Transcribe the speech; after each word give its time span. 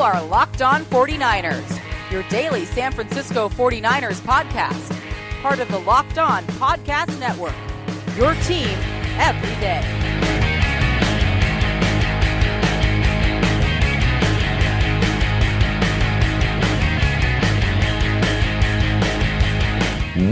are 0.00 0.24
Locked 0.24 0.62
On 0.62 0.82
49ers, 0.86 2.10
your 2.10 2.22
daily 2.30 2.64
San 2.64 2.90
Francisco 2.90 3.50
49ers 3.50 4.18
podcast, 4.22 4.98
part 5.42 5.60
of 5.60 5.70
the 5.70 5.78
Locked 5.80 6.16
On 6.16 6.42
Podcast 6.44 7.20
Network. 7.20 7.54
Your 8.16 8.32
team 8.46 8.78
every 9.18 9.50
day. 9.60 9.84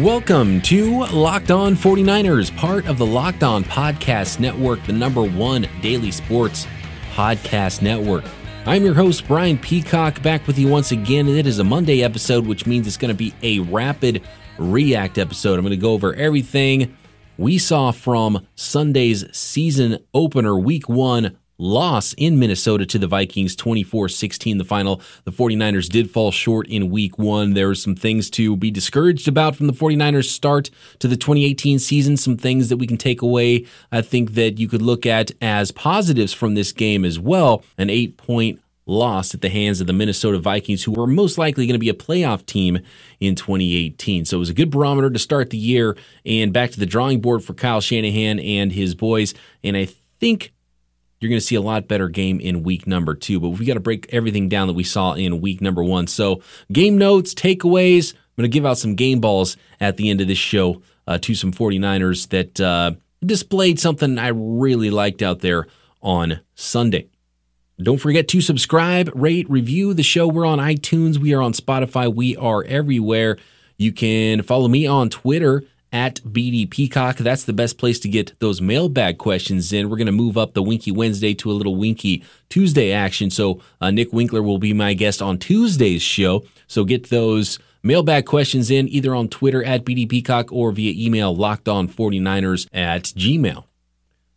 Welcome 0.02 0.62
to 0.62 1.04
Locked 1.06 1.50
On 1.50 1.74
49ers, 1.74 2.56
part 2.56 2.86
of 2.86 2.96
the 2.96 3.04
Locked 3.04 3.42
On 3.42 3.64
Podcast 3.64 4.40
Network, 4.40 4.82
the 4.84 4.94
number 4.94 5.24
one 5.24 5.68
daily 5.82 6.10
sports 6.10 6.66
podcast 7.12 7.82
network. 7.82 8.24
I'm 8.68 8.84
your 8.84 8.92
host, 8.92 9.26
Brian 9.26 9.56
Peacock, 9.56 10.20
back 10.20 10.46
with 10.46 10.58
you 10.58 10.68
once 10.68 10.92
again. 10.92 11.26
And 11.26 11.38
it 11.38 11.46
is 11.46 11.58
a 11.58 11.64
Monday 11.64 12.04
episode, 12.04 12.46
which 12.46 12.66
means 12.66 12.86
it's 12.86 12.98
going 12.98 13.08
to 13.08 13.16
be 13.16 13.32
a 13.42 13.60
rapid 13.60 14.20
react 14.58 15.16
episode. 15.16 15.54
I'm 15.54 15.62
going 15.62 15.70
to 15.70 15.78
go 15.78 15.92
over 15.92 16.12
everything 16.12 16.94
we 17.38 17.56
saw 17.56 17.92
from 17.92 18.46
Sunday's 18.56 19.24
season 19.34 20.04
opener, 20.12 20.54
week 20.58 20.86
one 20.86 21.38
loss 21.58 22.14
in 22.16 22.38
Minnesota 22.38 22.86
to 22.86 22.98
the 22.98 23.06
Vikings 23.06 23.56
24 23.56 24.08
16, 24.08 24.58
the 24.58 24.64
final. 24.64 25.02
The 25.24 25.32
49ers 25.32 25.88
did 25.88 26.10
fall 26.10 26.30
short 26.30 26.68
in 26.68 26.90
week 26.90 27.18
one. 27.18 27.54
There 27.54 27.68
were 27.68 27.74
some 27.74 27.96
things 27.96 28.30
to 28.30 28.56
be 28.56 28.70
discouraged 28.70 29.28
about 29.28 29.56
from 29.56 29.66
the 29.66 29.72
49ers 29.72 30.26
start 30.26 30.70
to 31.00 31.08
the 31.08 31.16
2018 31.16 31.78
season, 31.78 32.16
some 32.16 32.36
things 32.36 32.68
that 32.68 32.76
we 32.76 32.86
can 32.86 32.96
take 32.96 33.22
away. 33.22 33.66
I 33.90 34.02
think 34.02 34.32
that 34.34 34.58
you 34.58 34.68
could 34.68 34.82
look 34.82 35.04
at 35.04 35.32
as 35.40 35.72
positives 35.72 36.32
from 36.32 36.54
this 36.54 36.72
game 36.72 37.04
as 37.04 37.18
well. 37.18 37.64
An 37.76 37.90
eight 37.90 38.16
point 38.16 38.62
loss 38.86 39.34
at 39.34 39.42
the 39.42 39.50
hands 39.50 39.80
of 39.80 39.86
the 39.86 39.92
Minnesota 39.92 40.38
Vikings, 40.38 40.84
who 40.84 40.92
were 40.92 41.06
most 41.06 41.36
likely 41.36 41.66
going 41.66 41.74
to 41.74 41.78
be 41.78 41.90
a 41.90 41.94
playoff 41.94 42.46
team 42.46 42.78
in 43.20 43.34
2018. 43.34 44.24
So 44.24 44.38
it 44.38 44.40
was 44.40 44.48
a 44.48 44.54
good 44.54 44.70
barometer 44.70 45.10
to 45.10 45.18
start 45.18 45.50
the 45.50 45.58
year 45.58 45.96
and 46.24 46.52
back 46.52 46.70
to 46.70 46.80
the 46.80 46.86
drawing 46.86 47.20
board 47.20 47.44
for 47.44 47.52
Kyle 47.52 47.82
Shanahan 47.82 48.38
and 48.40 48.72
his 48.72 48.94
boys. 48.94 49.34
And 49.62 49.76
I 49.76 49.88
think 50.18 50.52
you're 51.20 51.28
going 51.28 51.40
to 51.40 51.44
see 51.44 51.56
a 51.56 51.60
lot 51.60 51.88
better 51.88 52.08
game 52.08 52.40
in 52.40 52.62
week 52.62 52.86
number 52.86 53.14
two. 53.14 53.40
But 53.40 53.50
we've 53.50 53.66
got 53.66 53.74
to 53.74 53.80
break 53.80 54.06
everything 54.12 54.48
down 54.48 54.68
that 54.68 54.74
we 54.74 54.84
saw 54.84 55.14
in 55.14 55.40
week 55.40 55.60
number 55.60 55.82
one. 55.82 56.06
So, 56.06 56.42
game 56.72 56.96
notes, 56.98 57.34
takeaways. 57.34 58.14
I'm 58.14 58.42
going 58.42 58.50
to 58.50 58.54
give 58.54 58.66
out 58.66 58.78
some 58.78 58.94
game 58.94 59.20
balls 59.20 59.56
at 59.80 59.96
the 59.96 60.10
end 60.10 60.20
of 60.20 60.28
this 60.28 60.38
show 60.38 60.80
uh, 61.06 61.18
to 61.18 61.34
some 61.34 61.52
49ers 61.52 62.28
that 62.28 62.60
uh, 62.60 62.92
displayed 63.24 63.80
something 63.80 64.18
I 64.18 64.28
really 64.28 64.90
liked 64.90 65.22
out 65.22 65.40
there 65.40 65.66
on 66.00 66.40
Sunday. 66.54 67.08
Don't 67.80 67.98
forget 67.98 68.26
to 68.28 68.40
subscribe, 68.40 69.10
rate, 69.14 69.48
review 69.48 69.94
the 69.94 70.02
show. 70.02 70.26
We're 70.26 70.46
on 70.46 70.58
iTunes, 70.58 71.18
we 71.18 71.32
are 71.32 71.40
on 71.40 71.52
Spotify, 71.52 72.12
we 72.12 72.36
are 72.36 72.64
everywhere. 72.64 73.38
You 73.76 73.92
can 73.92 74.42
follow 74.42 74.66
me 74.66 74.86
on 74.86 75.10
Twitter 75.10 75.62
at 75.92 76.16
BD 76.16 76.68
Peacock. 76.68 77.16
That's 77.16 77.44
the 77.44 77.52
best 77.52 77.78
place 77.78 77.98
to 78.00 78.08
get 78.08 78.38
those 78.40 78.60
mailbag 78.60 79.18
questions 79.18 79.72
in. 79.72 79.88
We're 79.88 79.96
going 79.96 80.06
to 80.06 80.12
move 80.12 80.36
up 80.36 80.54
the 80.54 80.62
Winky 80.62 80.90
Wednesday 80.90 81.34
to 81.34 81.50
a 81.50 81.52
little 81.52 81.76
Winky 81.76 82.24
Tuesday 82.48 82.92
action. 82.92 83.30
So 83.30 83.60
uh, 83.80 83.90
Nick 83.90 84.12
Winkler 84.12 84.42
will 84.42 84.58
be 84.58 84.72
my 84.72 84.94
guest 84.94 85.22
on 85.22 85.38
Tuesday's 85.38 86.02
show. 86.02 86.44
So 86.66 86.84
get 86.84 87.10
those 87.10 87.58
mailbag 87.82 88.26
questions 88.26 88.70
in 88.70 88.88
either 88.88 89.14
on 89.14 89.28
Twitter 89.28 89.64
at 89.64 89.84
BD 89.84 90.08
Peacock 90.08 90.52
or 90.52 90.72
via 90.72 90.92
email 90.96 91.34
lockedon49ers 91.34 92.68
at 92.72 93.04
gmail. 93.04 93.64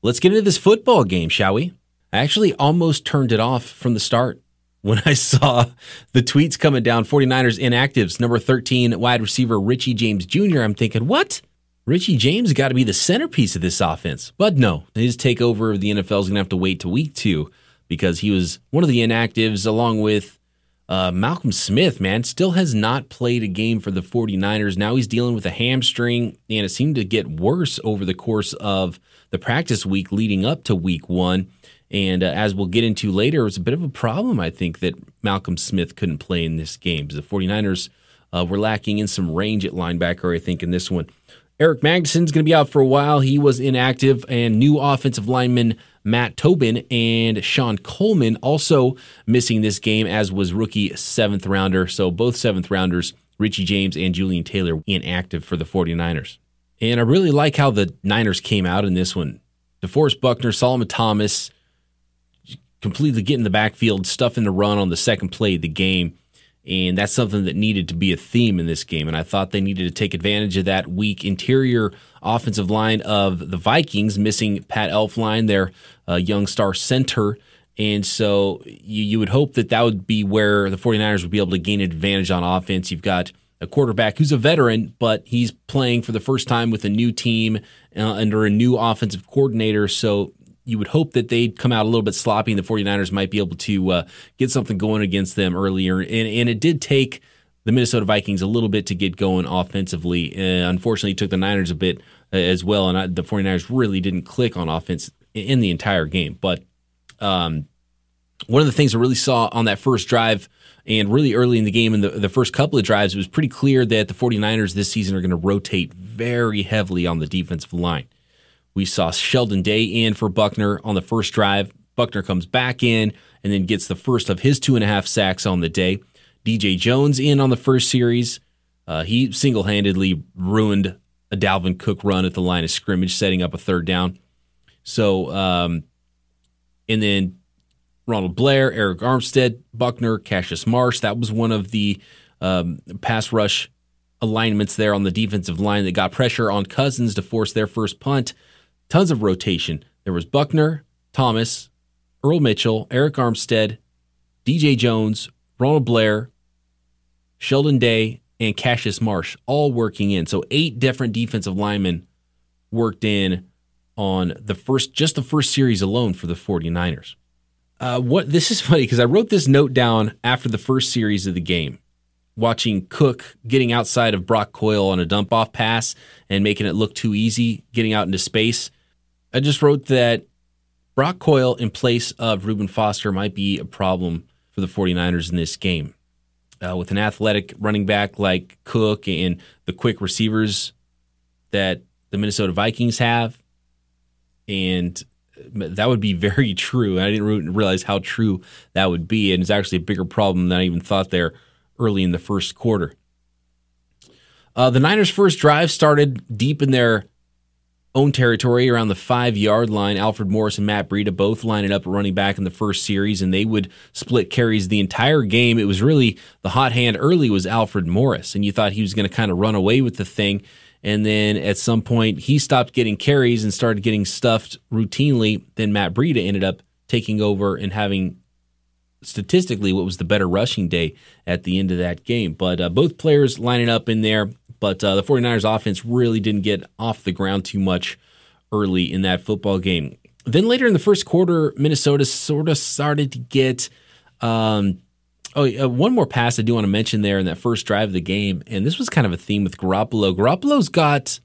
Let's 0.02 0.20
get 0.20 0.32
into 0.32 0.42
this 0.42 0.58
football 0.58 1.04
game, 1.04 1.30
shall 1.30 1.54
we? 1.56 1.74
I 2.14 2.20
actually 2.20 2.54
almost 2.56 3.06
turned 3.06 3.32
it 3.32 3.40
off 3.40 3.64
from 3.64 3.94
the 3.94 4.00
start 4.00 4.42
when 4.82 5.02
I 5.06 5.14
saw 5.14 5.66
the 6.14 6.22
tweets 6.22 6.58
coming 6.58 6.84
down 6.84 7.06
49ers 7.06 7.60
inactives, 7.60 8.20
number 8.20 8.40
13 8.40 9.00
wide 9.00 9.22
receiver 9.22 9.60
Richie 9.60 9.94
James 9.94 10.26
Jr. 10.26 10.62
I'm 10.62 10.74
thinking, 10.74 11.08
what? 11.08 11.42
Richie 11.86 12.18
James 12.18 12.54
got 12.54 12.68
to 12.68 12.76
be 12.76 12.84
the 12.84 12.94
centerpiece 12.94 13.56
of 13.56 13.62
this 13.62 13.82
offense. 13.82 14.32
But 14.38 14.56
no, 14.56 14.84
his 14.94 15.18
takeover 15.18 15.74
of 15.74 15.82
the 15.82 15.92
NFL 15.92 16.22
is 16.22 16.28
going 16.28 16.36
to 16.36 16.40
have 16.40 16.50
to 16.50 16.58
wait 16.58 16.80
to 16.82 16.90
week 16.90 17.16
two 17.16 17.52
because 17.88 18.20
he 18.20 18.32
was 18.32 18.60
one 18.70 18.84
of 18.84 18.90
the 18.90 19.00
inactives 19.00 19.66
along 19.66 20.02
with 20.02 20.40
uh, 20.88 21.10
Malcolm 21.10 21.54
Smith, 21.54 22.02
man, 22.02 22.24
still 22.24 22.52
has 22.52 22.76
not 22.76 23.08
played 23.08 23.44
a 23.44 23.48
game 23.48 23.80
for 23.80 23.92
the 23.92 24.02
49ers. 24.02 24.78
Now 24.78 24.96
he's 24.96 25.08
dealing 25.08 25.36
with 25.36 25.46
a 25.46 25.50
hamstring, 25.50 26.38
and 26.50 26.66
it 26.66 26.70
seemed 26.70 26.96
to 26.96 27.06
get 27.06 27.28
worse 27.28 27.80
over 27.84 28.04
the 28.04 28.14
course 28.14 28.52
of 28.54 29.00
the 29.30 29.40
practice 29.40 29.86
week 29.86 30.12
leading 30.12 30.46
up 30.46 30.66
to 30.66 30.76
week 30.76 31.08
one. 31.08 31.50
And 31.92 32.24
uh, 32.24 32.28
as 32.28 32.56
we'll 32.56 32.68
get 32.68 32.84
into 32.84 33.12
later, 33.12 33.42
it 33.42 33.46
was 33.46 33.58
a 33.58 33.62
bit 33.62 33.74
of 33.74 33.84
a 33.84 33.90
problem, 33.90 34.40
I 34.40 34.50
think, 34.50 34.80
that 34.80 34.96
Malcolm 35.22 35.58
Smith 35.58 35.96
couldn't 35.96 36.20
play 36.20 36.46
in 36.46 36.56
this 36.56 36.78
game. 36.78 37.08
The 37.08 37.22
49ers 37.22 37.90
uh, 38.34 38.46
were 38.46 38.60
lacking 38.60 38.98
in 38.98 39.08
some 39.08 39.34
range 39.34 39.66
at 39.66 39.74
linebacker, 39.74 40.36
I 40.36 40.40
think, 40.40 40.64
in 40.64 40.72
this 40.72 40.90
one. 40.90 41.10
Erik 41.60 41.84
Magnuson's 41.84 42.32
going 42.32 42.44
to 42.44 42.50
be 42.50 42.56
out 42.56 42.70
for 42.70 42.82
a 42.82 42.88
while. 42.88 43.20
He 43.20 43.38
was 43.38 43.60
inactive, 43.60 44.26
and 44.28 44.58
new 44.58 44.80
offensive 44.80 45.28
lineman 45.28 45.78
Matt 46.04 46.36
Tobin 46.36 46.86
and 46.90 47.44
Shon 47.44 47.78
Coleman 47.78 48.38
also 48.38 48.96
missing 49.28 49.62
this 49.62 49.78
game, 49.78 50.08
as 50.08 50.32
was 50.32 50.54
rookie 50.54 50.96
seventh 50.96 51.46
rounder. 51.46 51.88
So 51.88 52.10
both 52.10 52.36
seventh 52.36 52.72
rounders, 52.72 53.14
Richie 53.38 53.66
James 53.66 53.96
and 53.96 54.16
Julian 54.16 54.44
Taylor, 54.44 54.82
inactive 54.88 55.44
for 55.44 55.56
the 55.56 55.66
49ers. 55.66 56.38
And 56.80 57.00
I 57.00 57.04
really 57.04 57.30
like 57.30 57.58
how 57.58 57.70
the 57.70 57.94
Niners 58.04 58.42
came 58.42 58.66
out 58.66 58.86
in 58.86 58.96
this 58.96 59.16
one. 59.16 59.40
DeForest 59.84 60.20
Buckner, 60.20 60.52
Solomon 60.52 60.88
Thomas, 60.88 61.52
completely 62.82 63.22
get 63.22 63.36
in 63.36 63.44
the 63.44 63.50
backfield, 63.50 64.08
stuff 64.08 64.38
in 64.38 64.44
the 64.44 64.52
run 64.52 64.78
on 64.78 64.90
the 64.90 64.98
second 64.98 65.30
play 65.30 65.56
of 65.56 65.62
the 65.62 65.68
game. 65.68 66.18
And 66.68 66.96
that's 66.98 67.14
something 67.14 67.46
that 67.46 67.56
needed 67.56 67.88
to 67.88 67.96
be 67.96 68.14
a 68.14 68.18
theme 68.18 68.60
in 68.60 68.68
this 68.68 68.84
game. 68.84 69.08
And 69.08 69.18
I 69.18 69.24
thought 69.24 69.50
they 69.50 69.62
needed 69.62 69.86
to 69.86 69.92
take 69.92 70.14
advantage 70.14 70.58
of 70.58 70.66
that 70.66 70.88
weak 70.88 71.26
interior 71.26 71.92
offensive 72.22 72.70
line 72.70 73.02
of 73.02 73.50
the 73.50 73.58
Vikings, 73.58 74.20
missing 74.20 74.62
Pat 74.64 74.92
Elflein, 74.92 75.48
their 75.48 75.72
uh, 76.08 76.16
young 76.16 76.46
star 76.46 76.76
center. 76.76 77.38
And 77.80 78.06
so 78.06 78.62
you, 78.66 79.04
you 79.04 79.20
would 79.20 79.30
hope 79.30 79.56
that 79.56 79.70
that 79.70 79.82
would 79.82 80.06
be 80.06 80.24
where 80.24 80.70
the 80.70 80.78
49ers 80.78 81.24
would 81.24 81.32
be 81.32 81.40
able 81.40 81.52
to 81.52 81.58
gain 81.58 81.82
advantage 81.82 82.30
on 82.30 82.44
offense. 82.44 82.92
You've 82.92 83.02
got 83.02 83.32
a 83.60 83.66
quarterback 83.66 84.18
who's 84.18 84.32
a 84.32 84.38
veteran, 84.38 84.94
but 85.00 85.24
he's 85.26 85.52
playing 85.52 86.04
for 86.04 86.12
the 86.12 86.20
first 86.20 86.48
time 86.48 86.70
with 86.70 86.86
a 86.86 86.90
new 86.90 87.12
team 87.12 87.60
uh, 87.96 88.02
under 88.02 88.46
a 88.46 88.50
new 88.50 88.78
offensive 88.78 89.26
coordinator. 89.28 89.88
So 89.88 90.34
you 90.72 90.78
would 90.78 90.88
hope 90.88 91.12
that 91.12 91.28
they'd 91.28 91.60
come 91.60 91.74
out 91.74 91.84
a 91.84 91.90
little 91.90 92.02
bit 92.02 92.16
sloppy 92.16 92.54
and 92.54 92.58
the 92.58 92.64
49ers 92.64 93.12
might 93.12 93.30
be 93.30 93.40
able 93.40 93.58
to 93.58 93.92
uh, 93.92 94.08
get 94.38 94.50
something 94.50 94.78
going 94.78 95.02
against 95.02 95.36
them 95.36 95.54
earlier. 95.54 96.00
And, 96.00 96.10
and 96.10 96.48
it 96.48 96.62
did 96.62 96.82
take 96.82 97.22
the 97.66 97.74
Minnesota 97.74 98.06
Vikings 98.06 98.42
a 98.42 98.48
little 98.48 98.70
bit 98.70 98.86
to 98.88 98.96
get 98.96 99.18
going 99.18 99.46
offensively. 99.46 100.34
Uh, 100.34 100.70
unfortunately, 100.70 101.12
it 101.12 101.18
took 101.18 101.30
the 101.30 101.38
Niners 101.38 101.72
a 101.72 101.76
bit 101.76 102.00
uh, 102.32 102.38
as 102.38 102.64
well. 102.64 102.88
And 102.88 102.98
I, 102.98 103.08
the 103.08 103.22
49ers 103.22 103.68
really 103.70 104.00
didn't 104.00 104.24
click 104.24 104.56
on 104.56 104.70
offense 104.70 105.12
in 105.34 105.60
the 105.60 105.72
entire 105.72 106.06
game. 106.06 106.38
But 106.40 106.64
um, 107.20 107.68
one 108.48 108.62
of 108.62 108.66
the 108.66 108.72
things 108.72 108.96
I 108.96 108.98
really 108.98 109.16
saw 109.16 109.50
on 109.52 109.66
that 109.66 109.78
first 109.78 110.08
drive 110.08 110.48
and 110.88 111.12
really 111.12 111.34
early 111.34 111.60
in 111.60 111.66
the 111.66 111.72
game 111.72 111.94
in 111.94 112.00
the, 112.00 112.10
the 112.10 112.30
first 112.30 112.54
couple 112.54 112.80
of 112.80 112.86
drives, 112.86 113.14
it 113.14 113.18
was 113.18 113.28
pretty 113.28 113.50
clear 113.50 113.86
that 113.86 114.08
the 114.08 114.14
49ers 114.14 114.74
this 114.74 114.90
season 114.90 115.18
are 115.18 115.22
going 115.22 115.32
to 115.32 115.36
rotate 115.36 115.94
very 115.94 116.64
heavily 116.64 117.06
on 117.06 117.20
the 117.20 117.28
defensive 117.28 117.74
line. 117.74 118.08
We 118.74 118.86
saw 118.86 119.12
Sheldon 119.12 119.62
Day 119.62 119.84
in 119.84 120.14
for 120.14 120.30
Buckner 120.30 120.80
on 120.84 120.96
the 120.96 121.02
first 121.02 121.34
drive. 121.34 121.74
Buckner 121.96 122.22
comes 122.22 122.46
back 122.46 122.84
in 122.84 123.14
and 123.44 123.52
then 123.52 123.66
gets 123.66 123.88
the 123.88 123.96
first 123.96 124.30
of 124.30 124.40
his 124.40 124.60
two 124.60 124.76
and 124.76 124.84
a 124.84 124.88
half 124.88 125.08
sacks 125.08 125.46
on 125.46 125.60
the 125.60 125.70
day. 125.70 126.00
DJ 126.46 126.78
Jones 126.78 127.20
in 127.20 127.40
on 127.40 127.50
the 127.50 127.58
first 127.58 127.90
series. 127.90 128.40
Uh, 128.88 129.04
he 129.04 129.32
single 129.32 129.64
handedly 129.64 130.24
ruined 130.36 130.98
a 131.32 131.38
Dalvin 131.38 131.78
Cook 131.78 132.04
run 132.04 132.26
at 132.26 132.34
the 132.34 132.42
line 132.42 132.64
of 132.64 132.72
scrimmage, 132.72 133.16
setting 133.16 133.42
up 133.42 133.54
a 133.54 133.58
third 133.58 133.86
down. 133.86 134.20
So, 134.84 135.32
um, 135.32 135.84
and 136.90 137.02
then 137.02 137.38
Ronald 138.08 138.36
Blair, 138.36 138.72
Arik 138.72 139.00
Armstead, 139.00 139.62
Buckner, 139.74 140.18
Cassius 140.18 140.66
Marsh. 140.66 141.00
That 141.00 141.18
was 141.18 141.32
one 141.32 141.52
of 141.52 141.72
the 141.72 142.02
um, 142.42 142.80
pass 143.02 143.32
rush 143.32 143.72
alignments 144.22 144.76
there 144.76 144.94
on 144.94 145.04
the 145.04 145.12
defensive 145.12 145.60
line 145.60 145.86
that 145.86 145.94
got 145.94 146.12
pressure 146.12 146.52
on 146.52 146.66
Cousins 146.66 147.16
to 147.16 147.22
force 147.22 147.54
their 147.54 147.68
first 147.68 148.00
punt 148.00 148.34
tons 148.92 149.10
of 149.10 149.24
rotation. 149.24 149.86
There 150.04 150.12
was 150.12 150.26
Buckner, 150.26 150.84
Thomas, 151.14 151.70
Earl 152.24 152.42
Mitchell, 152.42 152.88
Arik 152.88 153.12
Armstead, 153.12 153.78
DJ 154.46 154.78
Jones, 154.78 155.30
Ronald 155.58 155.86
Blair, 155.86 156.30
Sheldon 157.38 157.80
Day, 157.80 158.22
and 158.40 158.58
Cassius 158.58 159.00
Marsh 159.00 159.38
all 159.46 159.72
working 159.72 160.12
in. 160.12 160.26
So 160.26 160.44
eight 160.52 160.78
different 160.78 161.14
defensive 161.14 161.56
linemen 161.56 162.06
worked 162.70 163.06
in 163.06 163.48
on 163.96 164.34
the 164.38 164.56
first 164.56 164.94
just 164.94 165.16
the 165.16 165.24
first 165.24 165.54
series 165.54 165.82
alone 165.82 166.14
for 166.14 166.28
the 166.28 166.34
49ers. 166.34 167.16
Uh, 167.80 168.00
what 168.00 168.30
this 168.30 168.52
is 168.52 168.60
funny 168.60 168.82
because 168.82 169.00
I 169.00 169.06
wrote 169.06 169.30
this 169.30 169.48
note 169.48 169.74
down 169.74 170.18
after 170.22 170.50
the 170.50 170.58
first 170.58 170.92
series 170.92 171.28
of 171.28 171.34
the 171.34 171.42
game, 171.42 171.80
watching 172.36 172.88
Cook 172.88 173.38
getting 173.48 173.72
outside 173.72 174.14
of 174.14 174.26
Brock 174.26 174.52
Coyle 174.52 174.90
on 174.90 175.00
a 175.00 175.06
dump 175.06 175.32
off 175.32 175.54
pass 175.54 175.96
and 176.30 176.44
making 176.44 176.68
it 176.68 176.76
look 176.76 176.94
too 176.94 177.16
easy, 177.16 177.64
getting 177.72 177.94
out 177.94 178.06
into 178.06 178.18
space. 178.18 178.70
I 179.34 179.40
just 179.40 179.62
wrote 179.62 179.86
that 179.88 180.26
Brock 180.96 181.20
Coyle 181.20 181.56
in 181.56 181.70
place 181.70 182.12
of 182.14 182.46
Reuben 182.46 182.68
Foster 182.68 183.12
might 183.12 183.34
be 183.34 183.58
a 183.58 183.66
problem 183.66 184.28
for 184.50 184.62
the 184.62 184.68
49ers 184.68 185.30
in 185.30 185.38
this 185.38 185.56
game. 185.56 185.96
Uh, 186.64 186.78
with 186.78 186.92
an 186.92 186.98
athletic 186.98 187.56
running 187.58 187.88
back 187.88 188.20
like 188.20 188.60
Cook 188.66 189.08
and 189.08 189.42
the 189.66 189.74
quick 189.74 190.00
receivers 190.00 190.74
that 191.50 191.82
the 192.12 192.20
Minnesota 192.20 192.54
Vikings 192.54 193.00
have, 193.00 193.42
and 194.48 195.04
that 195.48 195.90
would 195.90 196.00
be 196.00 196.14
very 196.30 196.54
true. 196.54 197.00
I 197.00 197.10
didn't 197.10 197.54
realize 197.54 197.84
how 197.84 198.00
true 198.00 198.42
that 198.74 198.92
would 198.92 199.08
be, 199.08 199.34
and 199.34 199.42
it's 199.42 199.50
actually 199.50 199.78
a 199.78 199.82
bigger 199.82 200.06
problem 200.06 200.50
than 200.50 200.60
I 200.60 200.66
even 200.66 200.82
thought 200.82 201.10
there 201.10 201.34
early 201.80 202.04
in 202.04 202.12
the 202.12 202.20
first 202.20 202.54
quarter. 202.54 202.94
Uh, 204.56 204.70
the 204.70 204.80
Niners' 204.80 205.10
first 205.10 205.40
drive 205.40 205.72
started 205.72 206.24
deep 206.38 206.62
in 206.62 206.72
their 206.72 207.06
own 207.94 208.12
territory 208.12 208.70
around 208.70 208.88
the 208.88 208.96
five 208.96 209.36
yard 209.36 209.70
line. 209.70 209.98
Alfred 209.98 210.30
Morris 210.30 210.58
and 210.58 210.68
Matt 210.68 210.90
Breida 210.90 211.16
both 211.16 211.44
lining 211.44 211.72
up 211.72 211.84
running 211.86 212.14
back 212.14 212.38
in 212.38 212.44
the 212.44 212.50
first 212.50 212.86
series, 212.86 213.22
and 213.22 213.34
they 213.34 213.46
would 213.46 213.72
split 213.92 214.30
carries 214.30 214.68
the 214.70 214.80
entire 214.80 215.24
game. 215.24 215.60
It 215.60 215.66
was 215.66 215.82
really 215.82 216.18
the 216.42 216.50
hot 216.50 216.72
hand 216.72 216.98
early 217.00 217.30
was 217.30 217.46
Alfred 217.46 217.88
Morris, 217.88 218.36
and 218.36 218.46
you 218.46 218.52
thought 218.52 218.74
he 218.74 218.82
was 218.82 218.94
going 218.94 219.08
to 219.08 219.14
kind 219.14 219.32
of 219.32 219.38
run 219.38 219.56
away 219.56 219.82
with 219.82 219.98
the 219.98 220.06
thing. 220.06 220.42
And 220.84 221.06
then 221.06 221.38
at 221.38 221.58
some 221.58 221.82
point, 221.82 222.20
he 222.20 222.40
stopped 222.40 222.74
getting 222.74 222.98
carries 222.98 223.44
and 223.44 223.54
started 223.54 223.84
getting 223.84 224.06
stuffed 224.06 224.58
routinely. 224.72 225.44
Then 225.56 225.74
Matt 225.74 225.94
Breida 225.94 226.26
ended 226.26 226.44
up 226.44 226.64
taking 226.88 227.22
over 227.22 227.56
and 227.56 227.72
having 227.72 228.21
statistically 229.04 229.74
what 229.74 229.86
was 229.86 229.98
the 229.98 230.04
better 230.04 230.28
rushing 230.28 230.68
day 230.68 230.96
at 231.26 231.44
the 231.44 231.60
end 231.60 231.72
of 231.72 231.78
that 231.78 232.04
game. 232.04 232.34
But 232.34 232.62
uh, 232.62 232.70
both 232.70 232.98
players 232.98 233.40
lining 233.40 233.70
up 233.70 233.90
in 233.90 234.02
there. 234.02 234.30
But 234.60 234.84
uh, 234.84 234.96
the 234.96 235.04
49ers 235.04 235.56
offense 235.56 235.84
really 235.84 236.20
didn't 236.20 236.42
get 236.42 236.64
off 236.78 237.04
the 237.04 237.12
ground 237.12 237.46
too 237.46 237.60
much 237.60 237.98
early 238.52 238.92
in 238.92 239.02
that 239.02 239.22
football 239.22 239.58
game. 239.58 239.98
Then 240.26 240.48
later 240.48 240.68
in 240.68 240.74
the 240.74 240.80
first 240.80 241.06
quarter, 241.06 241.52
Minnesota 241.58 242.06
sort 242.06 242.48
of 242.48 242.58
started 242.60 243.12
to 243.14 243.18
get 243.18 243.70
um, 244.22 244.80
Oh, 245.36 245.46
uh, 245.46 245.70
one 245.70 245.94
more 245.94 246.06
pass 246.06 246.40
I 246.40 246.42
do 246.42 246.56
want 246.56 246.66
to 246.66 246.70
mention 246.70 247.02
there 247.02 247.18
in 247.18 247.26
that 247.26 247.38
first 247.38 247.66
drive 247.66 247.90
of 247.90 247.94
the 247.94 248.02
game, 248.02 248.44
and 248.48 248.66
this 248.66 248.78
was 248.78 248.90
kind 248.90 249.08
of 249.08 249.14
a 249.14 249.18
theme 249.18 249.44
with 249.44 249.58
Garoppolo. 249.58 250.14
Garoppolo's 250.14 250.68
got 250.68 251.22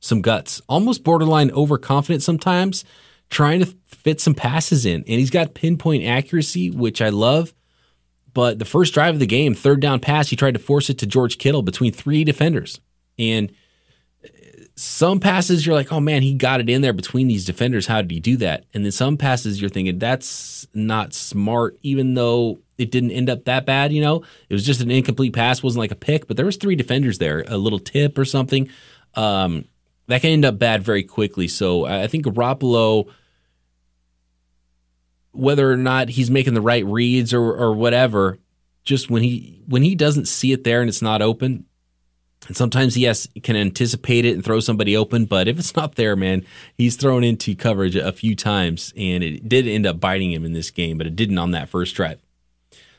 some 0.00 0.22
guts, 0.22 0.62
almost 0.66 1.04
borderline 1.04 1.50
overconfident 1.50 2.22
sometimes, 2.22 2.84
trying 3.30 3.60
to 3.60 3.74
fit 3.86 4.20
some 4.20 4.34
passes 4.34 4.84
in, 4.84 4.96
and 4.96 5.06
he's 5.06 5.30
got 5.30 5.54
pinpoint 5.54 6.04
accuracy, 6.04 6.70
which 6.70 7.00
I 7.00 7.08
love. 7.08 7.54
But 8.32 8.58
the 8.58 8.64
first 8.64 8.94
drive 8.94 9.14
of 9.14 9.20
the 9.20 9.26
game, 9.26 9.54
third 9.54 9.80
down 9.80 10.00
pass, 10.00 10.28
he 10.28 10.36
tried 10.36 10.54
to 10.54 10.60
force 10.60 10.90
it 10.90 10.98
to 10.98 11.06
George 11.06 11.38
Kittle 11.38 11.62
between 11.62 11.92
three 11.92 12.24
defenders, 12.24 12.80
and 13.18 13.52
some 14.80 15.20
passes 15.20 15.66
you're 15.66 15.74
like, 15.74 15.92
oh 15.92 16.00
man, 16.00 16.22
he 16.22 16.32
got 16.32 16.58
it 16.58 16.70
in 16.70 16.80
there 16.80 16.94
between 16.94 17.28
these 17.28 17.44
defenders. 17.44 17.86
How 17.86 18.00
did 18.00 18.10
he 18.10 18.18
do 18.18 18.38
that? 18.38 18.64
And 18.72 18.82
then 18.82 18.92
some 18.92 19.18
passes 19.18 19.60
you're 19.60 19.68
thinking 19.68 19.98
that's 19.98 20.66
not 20.72 21.12
smart, 21.12 21.78
even 21.82 22.14
though 22.14 22.60
it 22.78 22.90
didn't 22.90 23.10
end 23.10 23.28
up 23.28 23.44
that 23.44 23.66
bad. 23.66 23.92
You 23.92 24.00
know, 24.00 24.24
it 24.48 24.54
was 24.54 24.64
just 24.64 24.80
an 24.80 24.90
incomplete 24.90 25.34
pass, 25.34 25.62
wasn't 25.62 25.80
like 25.80 25.90
a 25.90 25.96
pick, 25.96 26.26
but 26.26 26.38
there 26.38 26.46
was 26.46 26.56
three 26.56 26.76
defenders 26.76 27.18
there, 27.18 27.44
a 27.46 27.58
little 27.58 27.78
tip 27.78 28.16
or 28.16 28.24
something. 28.24 28.70
Um, 29.14 29.66
that 30.10 30.20
can 30.20 30.30
end 30.30 30.44
up 30.44 30.58
bad 30.58 30.82
very 30.82 31.02
quickly. 31.02 31.48
So 31.48 31.86
I 31.86 32.06
think 32.06 32.24
Garoppolo, 32.24 33.08
whether 35.32 35.70
or 35.70 35.76
not 35.76 36.10
he's 36.10 36.30
making 36.30 36.54
the 36.54 36.60
right 36.60 36.84
reads 36.84 37.32
or 37.32 37.54
or 37.54 37.72
whatever, 37.72 38.38
just 38.84 39.10
when 39.10 39.22
he 39.22 39.62
when 39.66 39.82
he 39.82 39.94
doesn't 39.94 40.26
see 40.26 40.52
it 40.52 40.64
there 40.64 40.80
and 40.80 40.88
it's 40.88 41.02
not 41.02 41.22
open, 41.22 41.64
and 42.48 42.56
sometimes 42.56 42.94
he 42.94 43.04
has, 43.04 43.28
can 43.42 43.54
anticipate 43.56 44.24
it 44.24 44.34
and 44.34 44.44
throw 44.44 44.60
somebody 44.60 44.96
open, 44.96 45.26
but 45.26 45.46
if 45.46 45.58
it's 45.58 45.76
not 45.76 45.94
there, 45.96 46.16
man, 46.16 46.44
he's 46.74 46.96
thrown 46.96 47.22
into 47.22 47.54
coverage 47.54 47.96
a 47.96 48.12
few 48.12 48.34
times, 48.34 48.92
and 48.96 49.22
it 49.22 49.48
did 49.48 49.68
end 49.68 49.86
up 49.86 50.00
biting 50.00 50.32
him 50.32 50.44
in 50.44 50.52
this 50.52 50.70
game, 50.70 50.98
but 50.98 51.06
it 51.06 51.16
didn't 51.16 51.38
on 51.38 51.50
that 51.50 51.68
first 51.68 51.94
drive. 51.94 52.20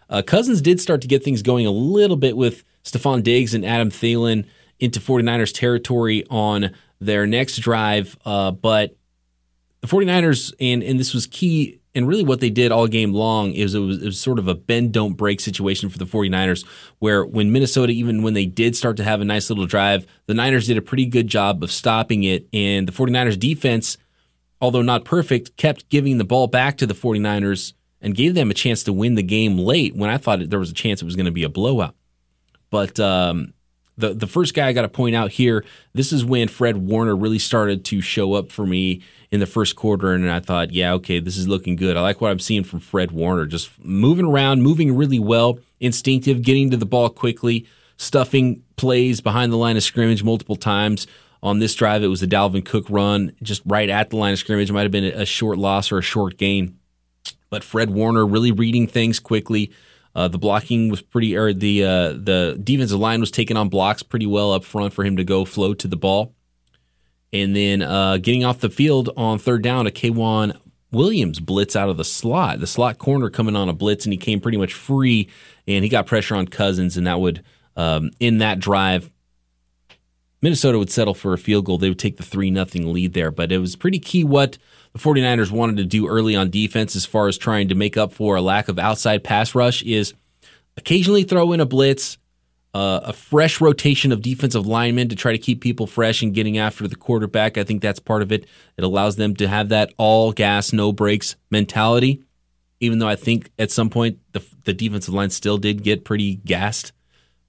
Uh, 0.09 0.21
Cousins 0.21 0.61
did 0.61 0.79
start 0.79 1.01
to 1.01 1.07
get 1.07 1.23
things 1.23 1.41
going 1.41 1.65
a 1.65 1.71
little 1.71 2.17
bit 2.17 2.37
with 2.37 2.63
Stefon 2.83 3.23
Diggs 3.23 3.53
and 3.53 3.65
Adam 3.65 3.89
Thielen 3.89 4.45
into 4.79 4.99
49ers 4.99 5.53
territory 5.53 6.25
on 6.29 6.71
their 7.01 7.27
next 7.27 7.57
drive, 7.57 8.17
uh, 8.25 8.51
but 8.51 8.95
the 9.81 9.87
49ers, 9.87 10.53
and, 10.59 10.83
and 10.83 10.99
this 10.99 11.13
was 11.13 11.27
key 11.27 11.79
and 11.93 12.07
really 12.07 12.23
what 12.23 12.39
they 12.39 12.49
did 12.49 12.71
all 12.71 12.87
game 12.87 13.11
long 13.11 13.51
is 13.51 13.75
it 13.75 13.79
was, 13.79 14.01
it 14.01 14.05
was 14.05 14.19
sort 14.19 14.39
of 14.39 14.47
a 14.47 14.55
bend 14.55 14.93
don't 14.93 15.13
break 15.13 15.41
situation 15.41 15.89
for 15.89 15.97
the 15.97 16.05
49ers 16.05 16.65
where 16.99 17.25
when 17.25 17.51
Minnesota 17.51 17.91
even 17.91 18.23
when 18.23 18.33
they 18.33 18.45
did 18.45 18.77
start 18.77 18.95
to 18.97 19.03
have 19.03 19.19
a 19.19 19.25
nice 19.25 19.49
little 19.49 19.65
drive 19.65 20.05
the 20.27 20.33
Niners 20.33 20.67
did 20.67 20.77
a 20.77 20.81
pretty 20.81 21.05
good 21.05 21.27
job 21.27 21.63
of 21.63 21.71
stopping 21.71 22.23
it 22.23 22.47
and 22.53 22.87
the 22.87 22.93
49ers 22.93 23.37
defense 23.37 23.97
although 24.61 24.81
not 24.81 25.03
perfect 25.03 25.57
kept 25.57 25.89
giving 25.89 26.17
the 26.17 26.23
ball 26.23 26.47
back 26.47 26.77
to 26.77 26.87
the 26.87 26.93
49ers 26.93 27.73
and 28.01 28.15
gave 28.15 28.33
them 28.35 28.49
a 28.49 28.53
chance 28.55 28.83
to 28.83 28.93
win 28.93 29.15
the 29.15 29.23
game 29.23 29.57
late 29.57 29.95
when 29.95 30.09
I 30.09 30.17
thought 30.17 30.49
there 30.49 30.59
was 30.59 30.71
a 30.71 30.75
chance 30.75 31.01
it 31.01 31.05
was 31.05 31.15
going 31.15 31.25
to 31.25 31.31
be 31.31 31.43
a 31.43 31.49
blowout. 31.49 31.95
But 32.69 32.99
um, 32.99 33.53
the 34.01 34.13
the 34.13 34.27
first 34.27 34.53
guy 34.53 34.67
I 34.67 34.73
got 34.73 34.81
to 34.81 34.89
point 34.89 35.15
out 35.15 35.31
here, 35.31 35.63
this 35.93 36.11
is 36.11 36.25
when 36.25 36.47
Fred 36.47 36.77
Warner 36.77 37.15
really 37.15 37.39
started 37.39 37.85
to 37.85 38.01
show 38.01 38.33
up 38.33 38.51
for 38.51 38.65
me 38.65 39.01
in 39.31 39.39
the 39.39 39.45
first 39.45 39.77
quarter, 39.77 40.11
and 40.11 40.29
I 40.29 40.41
thought, 40.41 40.73
yeah, 40.73 40.93
okay, 40.93 41.19
this 41.19 41.37
is 41.37 41.47
looking 41.47 41.77
good. 41.77 41.95
I 41.95 42.01
like 42.01 42.19
what 42.19 42.31
I'm 42.31 42.39
seeing 42.39 42.65
from 42.65 42.81
Fred 42.81 43.11
Warner, 43.11 43.45
just 43.45 43.71
moving 43.83 44.25
around, 44.25 44.61
moving 44.61 44.95
really 44.97 45.19
well, 45.19 45.59
instinctive, 45.79 46.41
getting 46.41 46.69
to 46.71 46.77
the 46.77 46.85
ball 46.85 47.09
quickly, 47.09 47.65
stuffing 47.95 48.63
plays 48.75 49.21
behind 49.21 49.53
the 49.53 49.57
line 49.57 49.77
of 49.77 49.83
scrimmage 49.83 50.23
multiple 50.23 50.57
times. 50.57 51.07
On 51.43 51.59
this 51.59 51.73
drive, 51.73 52.03
it 52.03 52.07
was 52.07 52.21
a 52.21 52.27
Dalvin 52.27 52.65
Cook 52.65 52.85
run, 52.89 53.33
just 53.41 53.61
right 53.65 53.89
at 53.89 54.09
the 54.09 54.17
line 54.17 54.33
of 54.33 54.39
scrimmage. 54.39 54.69
It 54.69 54.73
might 54.73 54.83
have 54.83 54.91
been 54.91 55.05
a 55.05 55.25
short 55.25 55.57
loss 55.57 55.91
or 55.91 55.97
a 55.97 56.03
short 56.03 56.37
gain, 56.37 56.77
but 57.49 57.63
Fred 57.63 57.89
Warner 57.89 58.27
really 58.27 58.51
reading 58.51 58.85
things 58.85 59.19
quickly 59.19 59.71
uh, 60.15 60.27
the 60.27 60.37
blocking 60.37 60.89
was 60.89 61.01
pretty, 61.01 61.35
or 61.35 61.53
the 61.53 61.83
uh, 61.83 62.09
the 62.13 62.59
defensive 62.61 62.99
line 62.99 63.19
was 63.19 63.31
taking 63.31 63.57
on 63.57 63.69
blocks 63.69 64.03
pretty 64.03 64.25
well 64.25 64.51
up 64.51 64.63
front 64.63 64.93
for 64.93 65.05
him 65.05 65.17
to 65.17 65.23
go 65.23 65.45
flow 65.45 65.73
to 65.73 65.87
the 65.87 65.95
ball, 65.95 66.33
and 67.31 67.55
then 67.55 67.81
uh, 67.81 68.17
getting 68.17 68.43
off 68.43 68.59
the 68.59 68.69
field 68.69 69.09
on 69.15 69.39
third 69.39 69.63
down, 69.63 69.87
a 69.87 69.91
K'Waun 69.91 70.57
Williams 70.91 71.39
blitz 71.39 71.75
out 71.75 71.89
of 71.89 71.97
the 71.97 72.03
slot, 72.03 72.59
the 72.59 72.67
slot 72.67 72.97
corner 72.97 73.29
coming 73.29 73.55
on 73.55 73.69
a 73.69 73.73
blitz, 73.73 74.05
and 74.05 74.11
he 74.11 74.17
came 74.17 74.41
pretty 74.41 74.57
much 74.57 74.73
free, 74.73 75.29
and 75.67 75.83
he 75.83 75.89
got 75.89 76.07
pressure 76.07 76.35
on 76.35 76.47
Cousins, 76.47 76.97
and 76.97 77.07
that 77.07 77.19
would 77.19 77.43
um, 77.75 78.11
in 78.19 78.39
that 78.39 78.59
drive. 78.59 79.09
Minnesota 80.41 80.79
would 80.79 80.89
settle 80.89 81.13
for 81.13 81.33
a 81.33 81.37
field 81.37 81.65
goal. 81.65 81.77
They 81.77 81.87
would 81.87 81.99
take 81.99 82.17
the 82.17 82.23
3 82.23 82.49
nothing 82.49 82.91
lead 82.91 83.13
there, 83.13 83.29
but 83.29 83.51
it 83.51 83.59
was 83.59 83.75
pretty 83.75 83.99
key 83.99 84.23
what 84.23 84.57
the 84.93 84.99
49ers 84.99 85.51
wanted 85.51 85.77
to 85.77 85.85
do 85.85 86.07
early 86.07 86.35
on 86.35 86.49
defense 86.49 86.95
as 86.95 87.05
far 87.05 87.27
as 87.27 87.37
trying 87.37 87.69
to 87.69 87.75
make 87.75 87.97
up 87.97 88.11
for 88.11 88.35
a 88.35 88.41
lack 88.41 88.67
of 88.67 88.77
outside 88.77 89.23
pass 89.23 89.55
rush 89.55 89.81
is 89.83 90.13
occasionally 90.77 91.23
throw 91.23 91.53
in 91.53 91.59
a 91.59 91.65
blitz, 91.65 92.17
uh, 92.73 93.01
a 93.03 93.13
fresh 93.13 93.61
rotation 93.61 94.11
of 94.11 94.21
defensive 94.21 94.65
linemen 94.65 95.09
to 95.09 95.15
try 95.15 95.31
to 95.31 95.37
keep 95.37 95.61
people 95.61 95.87
fresh 95.87 96.21
and 96.21 96.33
getting 96.33 96.57
after 96.57 96.87
the 96.87 96.95
quarterback. 96.95 97.57
I 97.57 97.63
think 97.63 97.81
that's 97.81 97.99
part 97.99 98.21
of 98.21 98.31
it. 98.31 98.45
It 98.77 98.83
allows 98.83 99.15
them 99.15 99.35
to 99.35 99.47
have 99.47 99.69
that 99.69 99.93
all 99.97 100.33
gas, 100.33 100.73
no 100.73 100.91
brakes 100.91 101.35
mentality. 101.49 102.23
Even 102.79 102.99
though 102.99 103.07
I 103.07 103.15
think 103.15 103.51
at 103.59 103.71
some 103.71 103.89
point 103.89 104.19
the, 104.31 104.43
the 104.63 104.73
defensive 104.73 105.13
line 105.13 105.29
still 105.29 105.57
did 105.57 105.83
get 105.83 106.03
pretty 106.03 106.35
gassed 106.35 106.93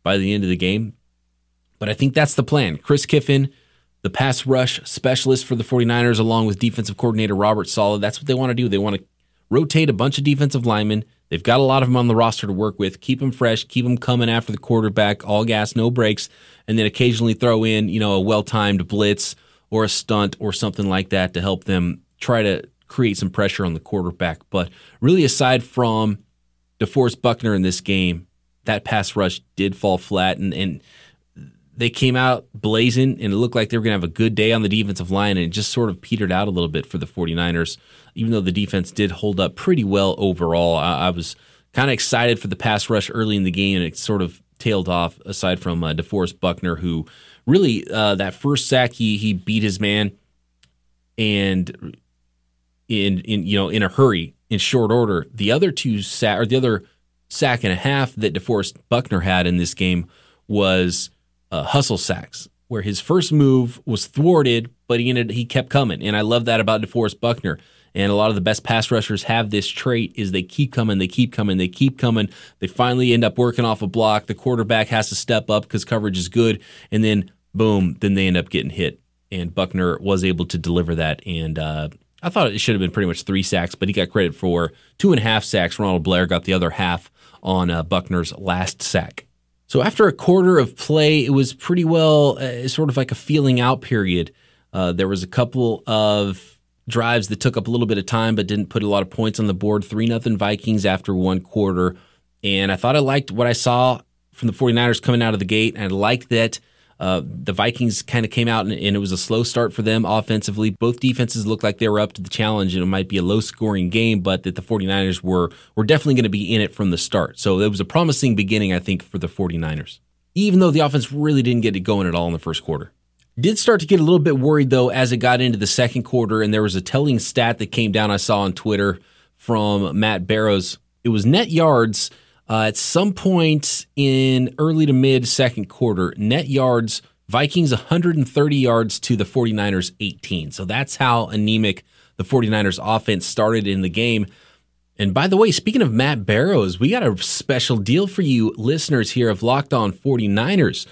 by 0.02 0.18
the 0.18 0.32
end 0.32 0.44
of 0.44 0.50
the 0.50 0.56
game. 0.56 0.94
But 1.78 1.88
I 1.88 1.94
think 1.94 2.14
that's 2.14 2.34
the 2.34 2.42
plan. 2.42 2.76
Chris 2.76 3.06
Kiffin 3.06 3.50
the 4.02 4.10
pass 4.10 4.46
rush 4.46 4.80
specialist 4.84 5.46
for 5.46 5.54
the 5.54 5.64
49ers, 5.64 6.18
along 6.18 6.46
with 6.46 6.58
defensive 6.58 6.96
coordinator 6.96 7.34
Robert 7.34 7.68
Saleh. 7.68 8.00
That's 8.00 8.18
what 8.18 8.26
they 8.26 8.34
want 8.34 8.50
to 8.50 8.54
do. 8.54 8.68
They 8.68 8.78
want 8.78 8.96
to 8.96 9.04
rotate 9.48 9.88
a 9.88 9.92
bunch 9.92 10.18
of 10.18 10.24
defensive 10.24 10.66
linemen. 10.66 11.04
They've 11.28 11.42
got 11.42 11.60
a 11.60 11.62
lot 11.62 11.82
of 11.82 11.88
them 11.88 11.96
on 11.96 12.08
the 12.08 12.16
roster 12.16 12.46
to 12.46 12.52
work 12.52 12.78
with. 12.78 13.00
Keep 13.00 13.20
them 13.20 13.32
fresh. 13.32 13.64
Keep 13.64 13.84
them 13.84 13.96
coming 13.96 14.28
after 14.28 14.52
the 14.52 14.58
quarterback. 14.58 15.26
All 15.26 15.44
gas, 15.44 15.74
no 15.76 15.90
brakes, 15.90 16.28
and 16.68 16.78
then 16.78 16.84
occasionally 16.84 17.34
throw 17.34 17.64
in, 17.64 17.88
you 17.88 18.00
know, 18.00 18.12
a 18.12 18.20
well-timed 18.20 18.86
blitz 18.88 19.34
or 19.70 19.84
a 19.84 19.88
stunt 19.88 20.36
or 20.38 20.52
something 20.52 20.88
like 20.88 21.08
that 21.10 21.32
to 21.34 21.40
help 21.40 21.64
them 21.64 22.02
try 22.20 22.42
to 22.42 22.62
create 22.88 23.16
some 23.16 23.30
pressure 23.30 23.64
on 23.64 23.72
the 23.72 23.80
quarterback. 23.80 24.40
But 24.50 24.70
really, 25.00 25.24
aside 25.24 25.62
from 25.62 26.18
DeForest 26.80 27.22
Buckner 27.22 27.54
in 27.54 27.62
this 27.62 27.80
game, 27.80 28.26
that 28.64 28.84
pass 28.84 29.16
rush 29.16 29.40
did 29.56 29.74
fall 29.76 29.98
flat, 29.98 30.38
and 30.38 30.52
and 30.52 30.82
they 31.76 31.90
came 31.90 32.16
out 32.16 32.46
blazing 32.54 33.12
and 33.20 33.32
it 33.32 33.36
looked 33.36 33.54
like 33.54 33.70
they 33.70 33.78
were 33.78 33.82
going 33.82 33.92
to 33.92 34.00
have 34.00 34.04
a 34.04 34.12
good 34.12 34.34
day 34.34 34.52
on 34.52 34.62
the 34.62 34.68
defensive 34.68 35.10
line 35.10 35.36
and 35.36 35.46
it 35.46 35.50
just 35.50 35.72
sort 35.72 35.88
of 35.88 36.00
petered 36.00 36.32
out 36.32 36.48
a 36.48 36.50
little 36.50 36.68
bit 36.68 36.86
for 36.86 36.98
the 36.98 37.06
49ers 37.06 37.78
even 38.14 38.30
though 38.30 38.40
the 38.40 38.52
defense 38.52 38.90
did 38.90 39.10
hold 39.10 39.40
up 39.40 39.56
pretty 39.56 39.84
well 39.84 40.14
overall. 40.18 40.76
I, 40.76 41.06
I 41.06 41.10
was 41.10 41.34
kind 41.72 41.88
of 41.88 41.94
excited 41.94 42.38
for 42.38 42.48
the 42.48 42.56
pass 42.56 42.90
rush 42.90 43.10
early 43.12 43.36
in 43.36 43.44
the 43.44 43.50
game 43.50 43.76
and 43.78 43.86
it 43.86 43.96
sort 43.96 44.20
of 44.22 44.42
tailed 44.58 44.88
off 44.88 45.18
aside 45.20 45.60
from 45.60 45.82
uh, 45.82 45.92
deforest 45.92 46.38
buckner 46.38 46.76
who 46.76 47.06
really 47.46 47.88
uh, 47.90 48.14
that 48.14 48.34
first 48.34 48.68
sack 48.68 48.92
he 48.92 49.16
he 49.16 49.32
beat 49.32 49.62
his 49.62 49.80
man 49.80 50.12
and 51.18 51.96
in 52.88 53.20
in 53.20 53.44
you 53.44 53.58
know 53.58 53.68
in 53.68 53.82
a 53.82 53.88
hurry 53.88 54.34
in 54.50 54.58
short 54.58 54.92
order. 54.92 55.26
The 55.32 55.50
other 55.50 55.72
two 55.72 56.02
sack 56.02 56.38
or 56.38 56.46
the 56.46 56.56
other 56.56 56.84
sack 57.28 57.64
and 57.64 57.72
a 57.72 57.76
half 57.76 58.14
that 58.16 58.34
deforest 58.34 58.76
buckner 58.88 59.20
had 59.20 59.46
in 59.46 59.56
this 59.56 59.74
game 59.74 60.06
was 60.46 61.10
uh, 61.52 61.62
hustle 61.62 61.98
sacks 61.98 62.48
where 62.66 62.82
his 62.82 63.00
first 63.00 63.32
move 63.32 63.80
was 63.84 64.06
thwarted, 64.06 64.70
but 64.88 64.98
he 64.98 65.10
ended 65.10 65.30
he 65.30 65.44
kept 65.44 65.68
coming, 65.68 66.02
and 66.02 66.16
I 66.16 66.22
love 66.22 66.46
that 66.46 66.58
about 66.58 66.80
DeForest 66.80 67.20
Buckner. 67.20 67.58
And 67.94 68.10
a 68.10 68.14
lot 68.14 68.30
of 68.30 68.34
the 68.34 68.40
best 68.40 68.64
pass 68.64 68.90
rushers 68.90 69.24
have 69.24 69.50
this 69.50 69.68
trait 69.68 70.14
is 70.16 70.32
they 70.32 70.42
keep 70.42 70.72
coming, 70.72 70.96
they 70.96 71.06
keep 71.06 71.30
coming, 71.30 71.58
they 71.58 71.68
keep 71.68 71.98
coming. 71.98 72.30
They 72.58 72.66
finally 72.66 73.12
end 73.12 73.22
up 73.22 73.36
working 73.36 73.66
off 73.66 73.82
a 73.82 73.86
block. 73.86 74.24
The 74.24 74.34
quarterback 74.34 74.88
has 74.88 75.10
to 75.10 75.14
step 75.14 75.50
up 75.50 75.64
because 75.64 75.84
coverage 75.84 76.16
is 76.16 76.30
good, 76.30 76.62
and 76.90 77.04
then 77.04 77.30
boom, 77.54 77.98
then 78.00 78.14
they 78.14 78.26
end 78.26 78.38
up 78.38 78.48
getting 78.48 78.70
hit. 78.70 78.98
And 79.30 79.54
Buckner 79.54 79.98
was 79.98 80.24
able 80.24 80.46
to 80.46 80.56
deliver 80.56 80.94
that. 80.94 81.20
And 81.26 81.58
uh, 81.58 81.90
I 82.22 82.30
thought 82.30 82.50
it 82.50 82.58
should 82.58 82.74
have 82.74 82.80
been 82.80 82.90
pretty 82.90 83.08
much 83.08 83.24
three 83.24 83.42
sacks, 83.42 83.74
but 83.74 83.90
he 83.90 83.92
got 83.92 84.08
credit 84.08 84.34
for 84.34 84.72
two 84.96 85.12
and 85.12 85.20
a 85.20 85.22
half 85.22 85.44
sacks. 85.44 85.78
Ronald 85.78 86.02
Blair 86.02 86.26
got 86.26 86.44
the 86.44 86.54
other 86.54 86.70
half 86.70 87.10
on 87.42 87.68
uh, 87.68 87.82
Buckner's 87.82 88.32
last 88.38 88.80
sack. 88.80 89.26
So 89.72 89.82
after 89.82 90.06
a 90.06 90.12
quarter 90.12 90.58
of 90.58 90.76
play, 90.76 91.24
it 91.24 91.30
was 91.30 91.54
pretty 91.54 91.82
well 91.82 92.36
uh, 92.38 92.68
sort 92.68 92.90
of 92.90 92.98
like 92.98 93.10
a 93.10 93.14
feeling 93.14 93.58
out 93.58 93.80
period. 93.80 94.30
Uh, 94.70 94.92
there 94.92 95.08
was 95.08 95.22
a 95.22 95.26
couple 95.26 95.82
of 95.86 96.60
drives 96.88 97.28
that 97.28 97.40
took 97.40 97.56
up 97.56 97.68
a 97.68 97.70
little 97.70 97.86
bit 97.86 97.96
of 97.96 98.04
time 98.04 98.34
but 98.34 98.46
didn't 98.46 98.66
put 98.66 98.82
a 98.82 98.86
lot 98.86 99.00
of 99.00 99.08
points 99.08 99.40
on 99.40 99.46
the 99.46 99.54
board. 99.54 99.82
3 99.82 100.04
nothing 100.04 100.36
Vikings 100.36 100.84
after 100.84 101.14
one 101.14 101.40
quarter. 101.40 101.96
And 102.44 102.70
I 102.70 102.76
thought 102.76 102.96
I 102.96 102.98
liked 102.98 103.30
what 103.30 103.46
I 103.46 103.54
saw 103.54 104.02
from 104.30 104.48
the 104.48 104.52
49ers 104.52 105.00
coming 105.00 105.22
out 105.22 105.32
of 105.32 105.38
the 105.38 105.46
gate. 105.46 105.74
And 105.74 105.84
I 105.84 105.86
liked 105.86 106.28
that 106.28 106.60
uh, 107.02 107.20
the 107.24 107.52
Vikings 107.52 108.00
kind 108.00 108.24
of 108.24 108.30
came 108.30 108.46
out 108.46 108.64
and, 108.64 108.72
and, 108.72 108.94
it 108.94 109.00
was 109.00 109.10
a 109.10 109.18
slow 109.18 109.42
start 109.42 109.72
for 109.72 109.82
them 109.82 110.04
offensively. 110.04 110.70
Both 110.70 111.00
defenses 111.00 111.44
looked 111.44 111.64
like 111.64 111.78
they 111.78 111.88
were 111.88 111.98
up 111.98 112.12
to 112.12 112.22
the 112.22 112.30
challenge 112.30 112.76
and 112.76 112.82
it 112.84 112.86
might 112.86 113.08
be 113.08 113.16
a 113.16 113.22
low 113.22 113.40
scoring 113.40 113.90
game, 113.90 114.20
but 114.20 114.44
that 114.44 114.54
the 114.54 114.62
49ers 114.62 115.20
were, 115.20 115.50
were 115.74 115.82
definitely 115.82 116.14
going 116.14 116.22
to 116.22 116.30
be 116.30 116.54
in 116.54 116.60
it 116.60 116.72
from 116.72 116.90
the 116.90 116.96
start. 116.96 117.40
So 117.40 117.58
it 117.58 117.68
was 117.68 117.80
a 117.80 117.84
promising 117.84 118.36
beginning, 118.36 118.72
I 118.72 118.78
think, 118.78 119.02
for 119.02 119.18
the 119.18 119.26
49ers, 119.26 119.98
even 120.36 120.60
though 120.60 120.70
the 120.70 120.78
offense 120.78 121.10
really 121.10 121.42
didn't 121.42 121.62
get 121.62 121.74
it 121.74 121.80
going 121.80 122.06
at 122.06 122.14
all 122.14 122.28
in 122.28 122.32
the 122.32 122.38
first 122.38 122.62
quarter. 122.62 122.92
Did 123.36 123.58
start 123.58 123.80
to 123.80 123.86
get 123.86 123.98
a 123.98 124.04
little 124.04 124.20
bit 124.20 124.38
worried 124.38 124.70
though 124.70 124.90
as 124.90 125.10
it 125.10 125.16
got 125.16 125.40
into 125.40 125.58
the 125.58 125.66
second 125.66 126.04
quarter, 126.04 126.40
and 126.40 126.54
there 126.54 126.62
was 126.62 126.76
a 126.76 126.80
telling 126.80 127.18
stat 127.18 127.58
that 127.58 127.72
came 127.72 127.90
down 127.90 128.12
I 128.12 128.16
saw 128.16 128.42
on 128.42 128.52
Twitter 128.52 129.00
from 129.36 129.98
Matt 129.98 130.28
Barrows. 130.28 130.78
It 131.02 131.08
was 131.08 131.26
net 131.26 131.50
yards 131.50 132.12
uh, 132.48 132.62
at 132.62 132.76
some 132.76 133.12
point 133.12 133.86
in 133.96 134.54
early 134.58 134.86
to 134.86 134.92
mid 134.92 135.26
second 135.28 135.68
quarter, 135.68 136.14
net 136.16 136.48
yards, 136.48 137.02
Vikings 137.28 137.70
130 137.70 138.56
yards 138.56 139.00
to 139.00 139.16
the 139.16 139.24
49ers 139.24 139.92
18. 140.00 140.50
So 140.50 140.64
that's 140.64 140.96
how 140.96 141.26
anemic 141.26 141.84
the 142.16 142.24
49ers 142.24 142.78
offense 142.82 143.24
started 143.24 143.66
in 143.66 143.80
the 143.80 143.88
game. 143.88 144.26
And 144.98 145.14
by 145.14 145.26
the 145.26 145.36
way, 145.36 145.50
speaking 145.50 145.82
of 145.82 145.92
Matt 145.92 146.26
Barrows, 146.26 146.78
we 146.78 146.90
got 146.90 147.02
a 147.02 147.16
special 147.22 147.76
deal 147.78 148.06
for 148.06 148.22
you 148.22 148.54
listeners 148.56 149.12
here 149.12 149.30
of 149.30 149.42
Locked 149.42 149.72
On 149.72 149.92
49ers. 149.92 150.86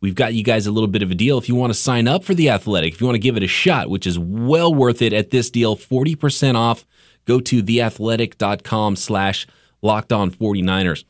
We've 0.00 0.14
got 0.14 0.34
you 0.34 0.42
guys 0.42 0.66
a 0.66 0.72
little 0.72 0.88
bit 0.88 1.02
of 1.02 1.10
a 1.10 1.14
deal 1.14 1.38
if 1.38 1.48
you 1.48 1.54
want 1.54 1.72
to 1.72 1.78
sign 1.78 2.06
up 2.08 2.24
for 2.24 2.34
the 2.34 2.50
Athletic, 2.50 2.94
if 2.94 3.00
you 3.00 3.06
want 3.06 3.14
to 3.14 3.20
give 3.20 3.36
it 3.36 3.42
a 3.42 3.48
shot, 3.48 3.88
which 3.88 4.06
is 4.06 4.18
well 4.18 4.74
worth 4.74 5.00
it 5.00 5.12
at 5.12 5.30
this 5.30 5.48
deal, 5.48 5.76
40% 5.76 6.56
off. 6.56 6.84
Go 7.24 7.40
to 7.40 7.62
theathletic.com 7.62 8.96
slash 8.96 9.46
Locked 9.84 10.12
On 10.14 10.30
49ers. 10.30 11.04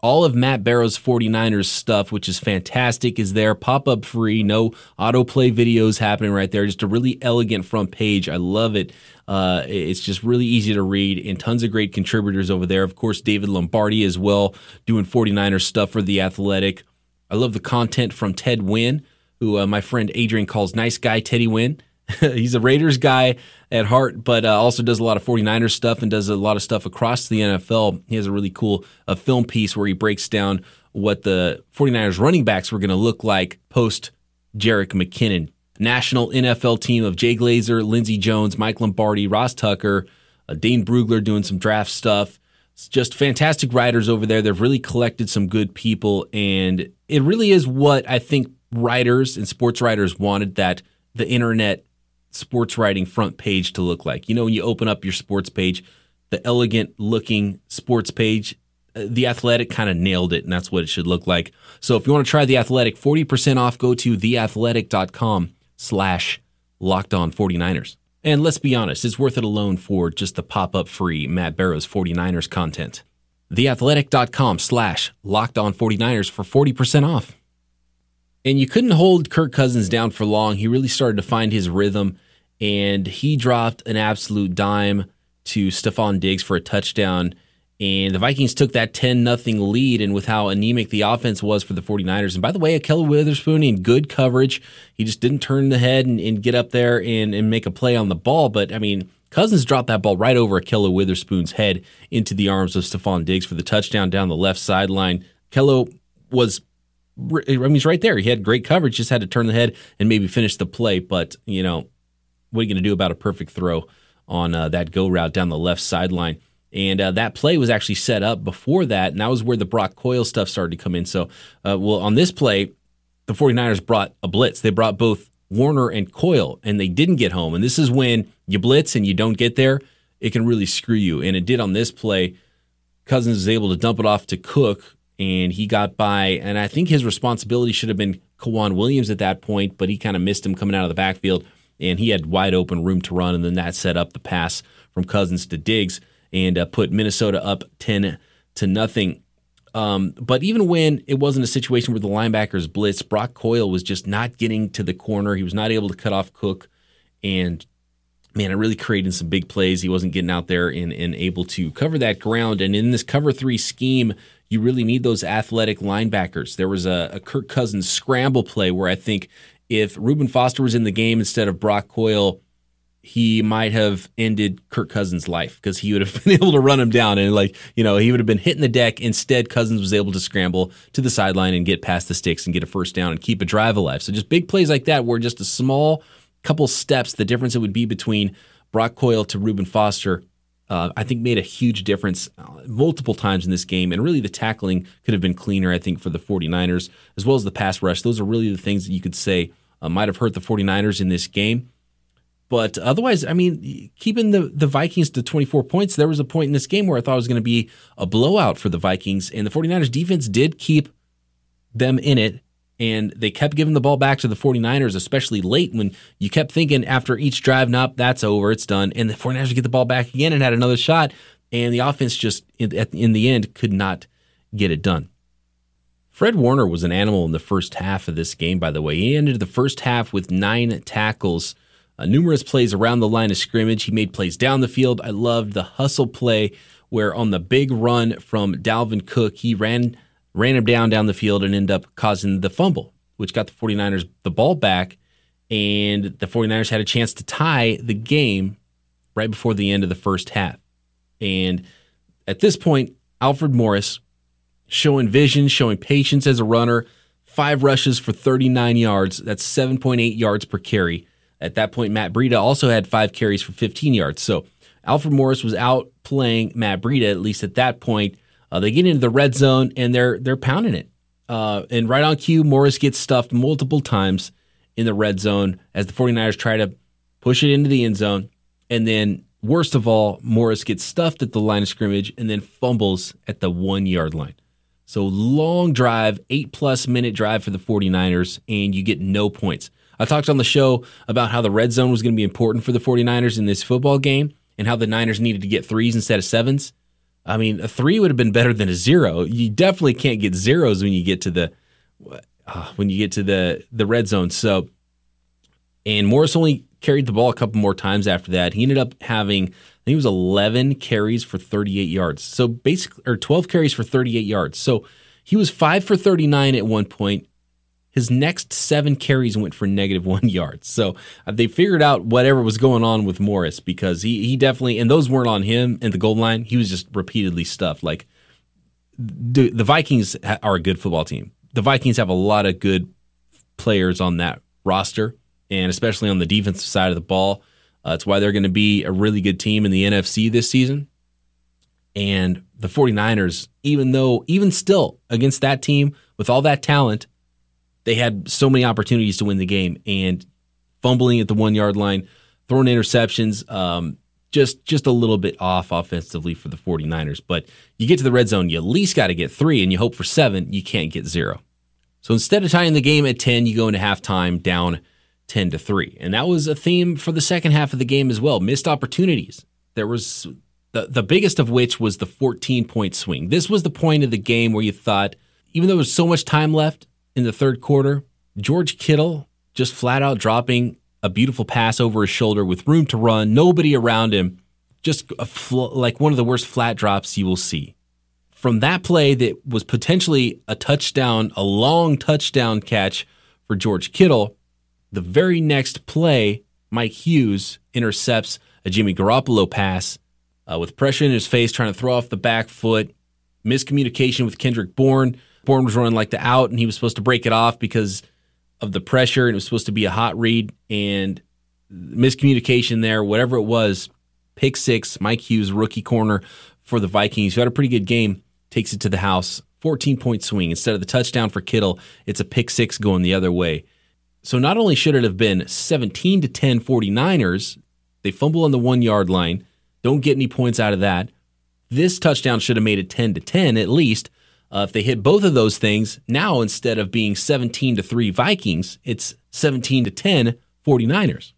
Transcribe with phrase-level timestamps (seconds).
[0.00, 3.54] All of Matt Barrow's 49ers stuff, which is fantastic, is there.
[3.56, 6.66] Pop up free, no autoplay videos happening right there.
[6.66, 8.28] Just a really elegant front page.
[8.28, 8.92] I love it.
[9.26, 12.84] Uh, it's just really easy to read and tons of great contributors over there.
[12.84, 14.54] Of course, David Lombardi as well,
[14.86, 16.84] doing 49ers stuff for The Athletic.
[17.30, 19.02] I love the content from Ted Nguyen,
[19.40, 21.80] who uh, my friend Adrian calls Nice Guy Teddy Nguyen.
[22.20, 23.36] he's a Raiders guy
[23.70, 26.56] at heart, but uh, also does a lot of 49ers stuff and does a lot
[26.56, 28.02] of stuff across the NFL.
[28.06, 32.18] He has a really cool uh, film piece where he breaks down what the 49ers
[32.18, 34.10] running backs were going to look like post
[34.56, 35.50] Jerick McKinnon.
[35.78, 40.06] National NFL team of Jay Glazer, Lindsay Jones, Mike Lombardi, Ross Tucker,
[40.48, 42.40] uh, Dane Brugler doing some draft stuff.
[42.72, 44.40] It's just fantastic writers over there.
[44.42, 49.46] They've really collected some good people, and it really is what I think writers and
[49.46, 50.82] sports writers wanted that
[51.14, 51.84] the internet
[52.38, 54.28] sports writing front page to look like.
[54.28, 55.84] You know, when you open up your sports page,
[56.30, 58.58] the elegant looking sports page,
[58.94, 61.52] uh, the athletic kind of nailed it, and that's what it should look like.
[61.80, 66.40] So if you want to try the athletic, 40% off, go to theathletic.com slash
[66.80, 67.96] locked on 49ers.
[68.24, 71.56] And let's be honest, it's worth it alone for just the pop up free Matt
[71.56, 73.02] Barrows 49ers content.
[73.52, 77.34] Theathletic.com slash locked on 49ers for 40% off.
[78.44, 80.56] And you couldn't hold Kirk Cousins down for long.
[80.56, 82.18] He really started to find his rhythm,
[82.60, 85.06] and he dropped an absolute dime
[85.44, 87.34] to Stefon Diggs for a touchdown.
[87.80, 91.62] And the Vikings took that 10 nothing lead, and with how anemic the offense was
[91.62, 92.34] for the 49ers.
[92.34, 94.60] And by the way, Ahkello Witherspoon in good coverage.
[94.94, 97.70] He just didn't turn the head and, and get up there and, and make a
[97.70, 98.48] play on the ball.
[98.48, 102.74] But I mean, Cousins dropped that ball right over Ahkello Witherspoon's head into the arms
[102.74, 105.24] of Stefon Diggs for the touchdown down the left sideline.
[105.52, 105.94] Kello
[106.32, 106.60] was
[107.18, 108.18] I mean, he's right there.
[108.18, 111.00] He had great coverage, just had to turn the head and maybe finish the play.
[111.00, 111.88] But, you know,
[112.50, 113.86] what are you going to do about a perfect throw
[114.26, 116.40] on uh, that go route down the left sideline?
[116.72, 119.12] And uh, that play was actually set up before that.
[119.12, 121.06] And that was where the Brock Coyle stuff started to come in.
[121.06, 121.28] So,
[121.64, 122.72] uh, well, on this play,
[123.26, 124.60] the 49ers brought a blitz.
[124.60, 127.54] They brought both Warner and Coyle, and they didn't get home.
[127.54, 129.80] And this is when you blitz and you don't get there,
[130.20, 131.22] it can really screw you.
[131.22, 132.36] And it did on this play.
[133.04, 136.26] Cousins was able to dump it off to Cook, and he got by.
[136.26, 139.96] And I think his responsibility should have been K'Waun Williams at that point, but he
[139.96, 141.44] kind of missed him coming out of the backfield,
[141.80, 143.34] and he had wide open room to run.
[143.34, 146.00] And then that set up the pass from Cousins to Diggs
[146.32, 148.18] and uh, put Minnesota up ten
[148.54, 149.22] to nothing.
[149.74, 153.82] Um, but even when it wasn't a situation where the linebackers blitz, Brock Coyle was
[153.82, 155.34] just not getting to the corner.
[155.34, 156.68] He was not able to cut off Cook,
[157.22, 157.64] and
[158.34, 159.82] man, it really created some big plays.
[159.82, 162.60] He wasn't getting out there and, and able to cover that ground.
[162.60, 164.14] And in this cover three scheme,
[164.48, 166.56] you really need those athletic linebackers.
[166.56, 169.28] There was a, a Kirk Cousins scramble play where I think
[169.68, 172.40] if Reuben Foster was in the game instead of Brock Coyle,
[173.02, 176.80] he might have ended Kirk Cousins' life because he would have been able to run
[176.80, 179.00] him down and like you know he would have been hitting the deck.
[179.00, 182.54] Instead, Cousins was able to scramble to the sideline and get past the sticks and
[182.54, 184.02] get a first down and keep a drive alive.
[184.02, 186.02] So just big plays like that, where just a small
[186.42, 188.34] couple steps, the difference it would be between
[188.72, 190.22] Brock Coyle to Reuben Foster
[190.70, 193.92] uh, I think made a huge difference uh, multiple times in this game.
[193.92, 197.36] And really, the tackling could have been cleaner, I think, for the 49ers, as well
[197.36, 198.02] as the pass rush.
[198.02, 201.00] Those are really the things that you could say uh, might have hurt the 49ers
[201.00, 201.70] in this game.
[202.48, 206.46] But otherwise, I mean, keeping the, the Vikings to 24 points, there was a point
[206.46, 208.78] in this game where I thought it was going to be a blowout for the
[208.78, 210.88] Vikings, and the 49ers defense did keep
[211.74, 212.42] them in it
[212.80, 216.52] and they kept giving the ball back to the 49ers, especially late when you kept
[216.52, 218.92] thinking after each drive, nope, that's over, it's done.
[218.94, 221.12] And the 49ers get the ball back again and had another shot,
[221.50, 224.06] and the offense just, in, in the end, could not
[224.54, 225.08] get it done.
[226.18, 228.96] Fred Warner was an animal in the first half of this game, by the way.
[228.96, 231.54] He ended the first half with nine tackles,
[231.96, 233.84] uh, numerous plays around the line of scrimmage.
[233.84, 235.00] He made plays down the field.
[235.04, 236.50] I loved the hustle play
[236.88, 239.96] where on the big run from Dalvin Cook, he ran
[240.34, 243.52] ran him down down the field and ended up causing the fumble, which got the
[243.52, 244.96] 49ers the ball back.
[245.52, 248.56] And the 49ers had a chance to tie the game
[249.14, 250.58] right before the end of the first half.
[251.20, 251.62] And
[252.26, 254.00] at this point, Alfred Morris
[254.68, 256.86] showing vision, showing patience as a runner,
[257.24, 259.18] five rushes for 39 yards.
[259.18, 261.08] That's 7.8 yards per carry.
[261.40, 264.22] At that point, Matt Breida also had five carries for 15 yards.
[264.22, 264.46] So
[264.84, 268.16] Alfred Morris was out playing Matt Breida, at least at that point.
[268.50, 270.88] Uh, they get into the red zone and they're they're pounding it.
[271.28, 274.32] Uh, and right on cue, Morris gets stuffed multiple times
[274.76, 276.74] in the red zone as the 49ers try to
[277.20, 278.30] push it into the end zone.
[278.70, 282.40] And then, worst of all, Morris gets stuffed at the line of scrimmage and then
[282.40, 284.34] fumbles at the one yard line.
[284.88, 289.70] So, long drive, eight plus minute drive for the 49ers, and you get no points.
[289.98, 292.64] I talked on the show about how the red zone was going to be important
[292.64, 295.94] for the 49ers in this football game and how the Niners needed to get threes
[295.94, 296.72] instead of sevens.
[297.26, 299.24] I mean, a three would have been better than a zero.
[299.24, 301.52] You definitely can't get zeros when you get to the
[302.46, 304.30] uh, when you get to the the red zone.
[304.30, 304.70] So,
[305.84, 308.54] and Morris only carried the ball a couple more times after that.
[308.54, 312.22] He ended up having I think it was 11 carries for 38 yards.
[312.22, 314.58] So basically, or 12 carries for 38 yards.
[314.58, 314.84] So
[315.24, 317.26] he was five for 39 at one point.
[317.90, 320.68] His next seven carries went for negative one yards.
[320.68, 320.94] So
[321.26, 324.90] uh, they figured out whatever was going on with Morris because he he definitely and
[324.90, 326.44] those weren't on him in the goal line.
[326.44, 327.82] He was just repeatedly stuffed.
[327.82, 328.06] Like
[328.98, 331.32] the, the Vikings are a good football team.
[331.54, 332.92] The Vikings have a lot of good
[333.56, 335.16] players on that roster,
[335.50, 337.42] and especially on the defensive side of the ball.
[337.84, 340.50] Uh, that's why they're going to be a really good team in the NFC this
[340.50, 340.88] season.
[341.96, 347.06] And the 49ers, even though, even still against that team with all that talent,
[347.84, 350.24] they had so many opportunities to win the game and
[350.82, 352.06] fumbling at the one yard line,
[352.46, 353.96] throwing interceptions, um,
[354.30, 357.22] just just a little bit off offensively for the 49ers.
[357.26, 359.72] But you get to the red zone, you at least got to get three, and
[359.72, 361.40] you hope for seven, you can't get zero.
[362.00, 364.80] So instead of tying the game at 10, you go into halftime down
[365.28, 365.96] 10 to 3.
[366.00, 368.40] And that was a theme for the second half of the game as well.
[368.40, 369.44] Missed opportunities.
[369.74, 370.26] There was
[370.72, 373.28] the, the biggest of which was the 14 point swing.
[373.28, 375.16] This was the point of the game where you thought,
[375.52, 376.86] even though there was so much time left,
[377.18, 378.04] in the third quarter.
[378.36, 382.96] George Kittle just flat out dropping a beautiful pass over his shoulder with room to
[382.96, 384.38] run, nobody around him,
[384.82, 387.74] just fl- like one of the worst flat drops you will see.
[388.30, 393.04] From that play that was potentially a touchdown, a long touchdown catch
[393.48, 394.36] for George Kittle,
[394.92, 399.98] the very next play, Mike Hughes intercepts a Jimmy Garoppolo pass
[400.50, 402.94] uh, with pressure in his face, trying to throw off the back foot,
[403.44, 405.16] miscommunication with Kendrick Bourne.
[405.44, 408.02] Bourne was running like the out, and he was supposed to break it off because
[408.60, 411.22] of the pressure, and it was supposed to be a hot read and
[411.72, 413.88] miscommunication there, whatever it was.
[414.34, 416.22] Pick six, Mike Hughes, rookie corner
[416.62, 419.42] for the Vikings, who had a pretty good game, takes it to the house.
[419.60, 420.50] 14 point swing.
[420.50, 423.64] Instead of the touchdown for Kittle, it's a pick six going the other way.
[424.28, 427.56] So not only should it have been 17 to 10 49ers,
[428.02, 429.46] they fumble on the one yard line,
[429.82, 431.08] don't get any points out of that.
[431.70, 434.10] This touchdown should have made it 10 to 10 at least,
[434.52, 438.10] uh, if they hit both of those things, now instead of being 17 to 3
[438.10, 441.32] Vikings, it's 17 to 10 49ers.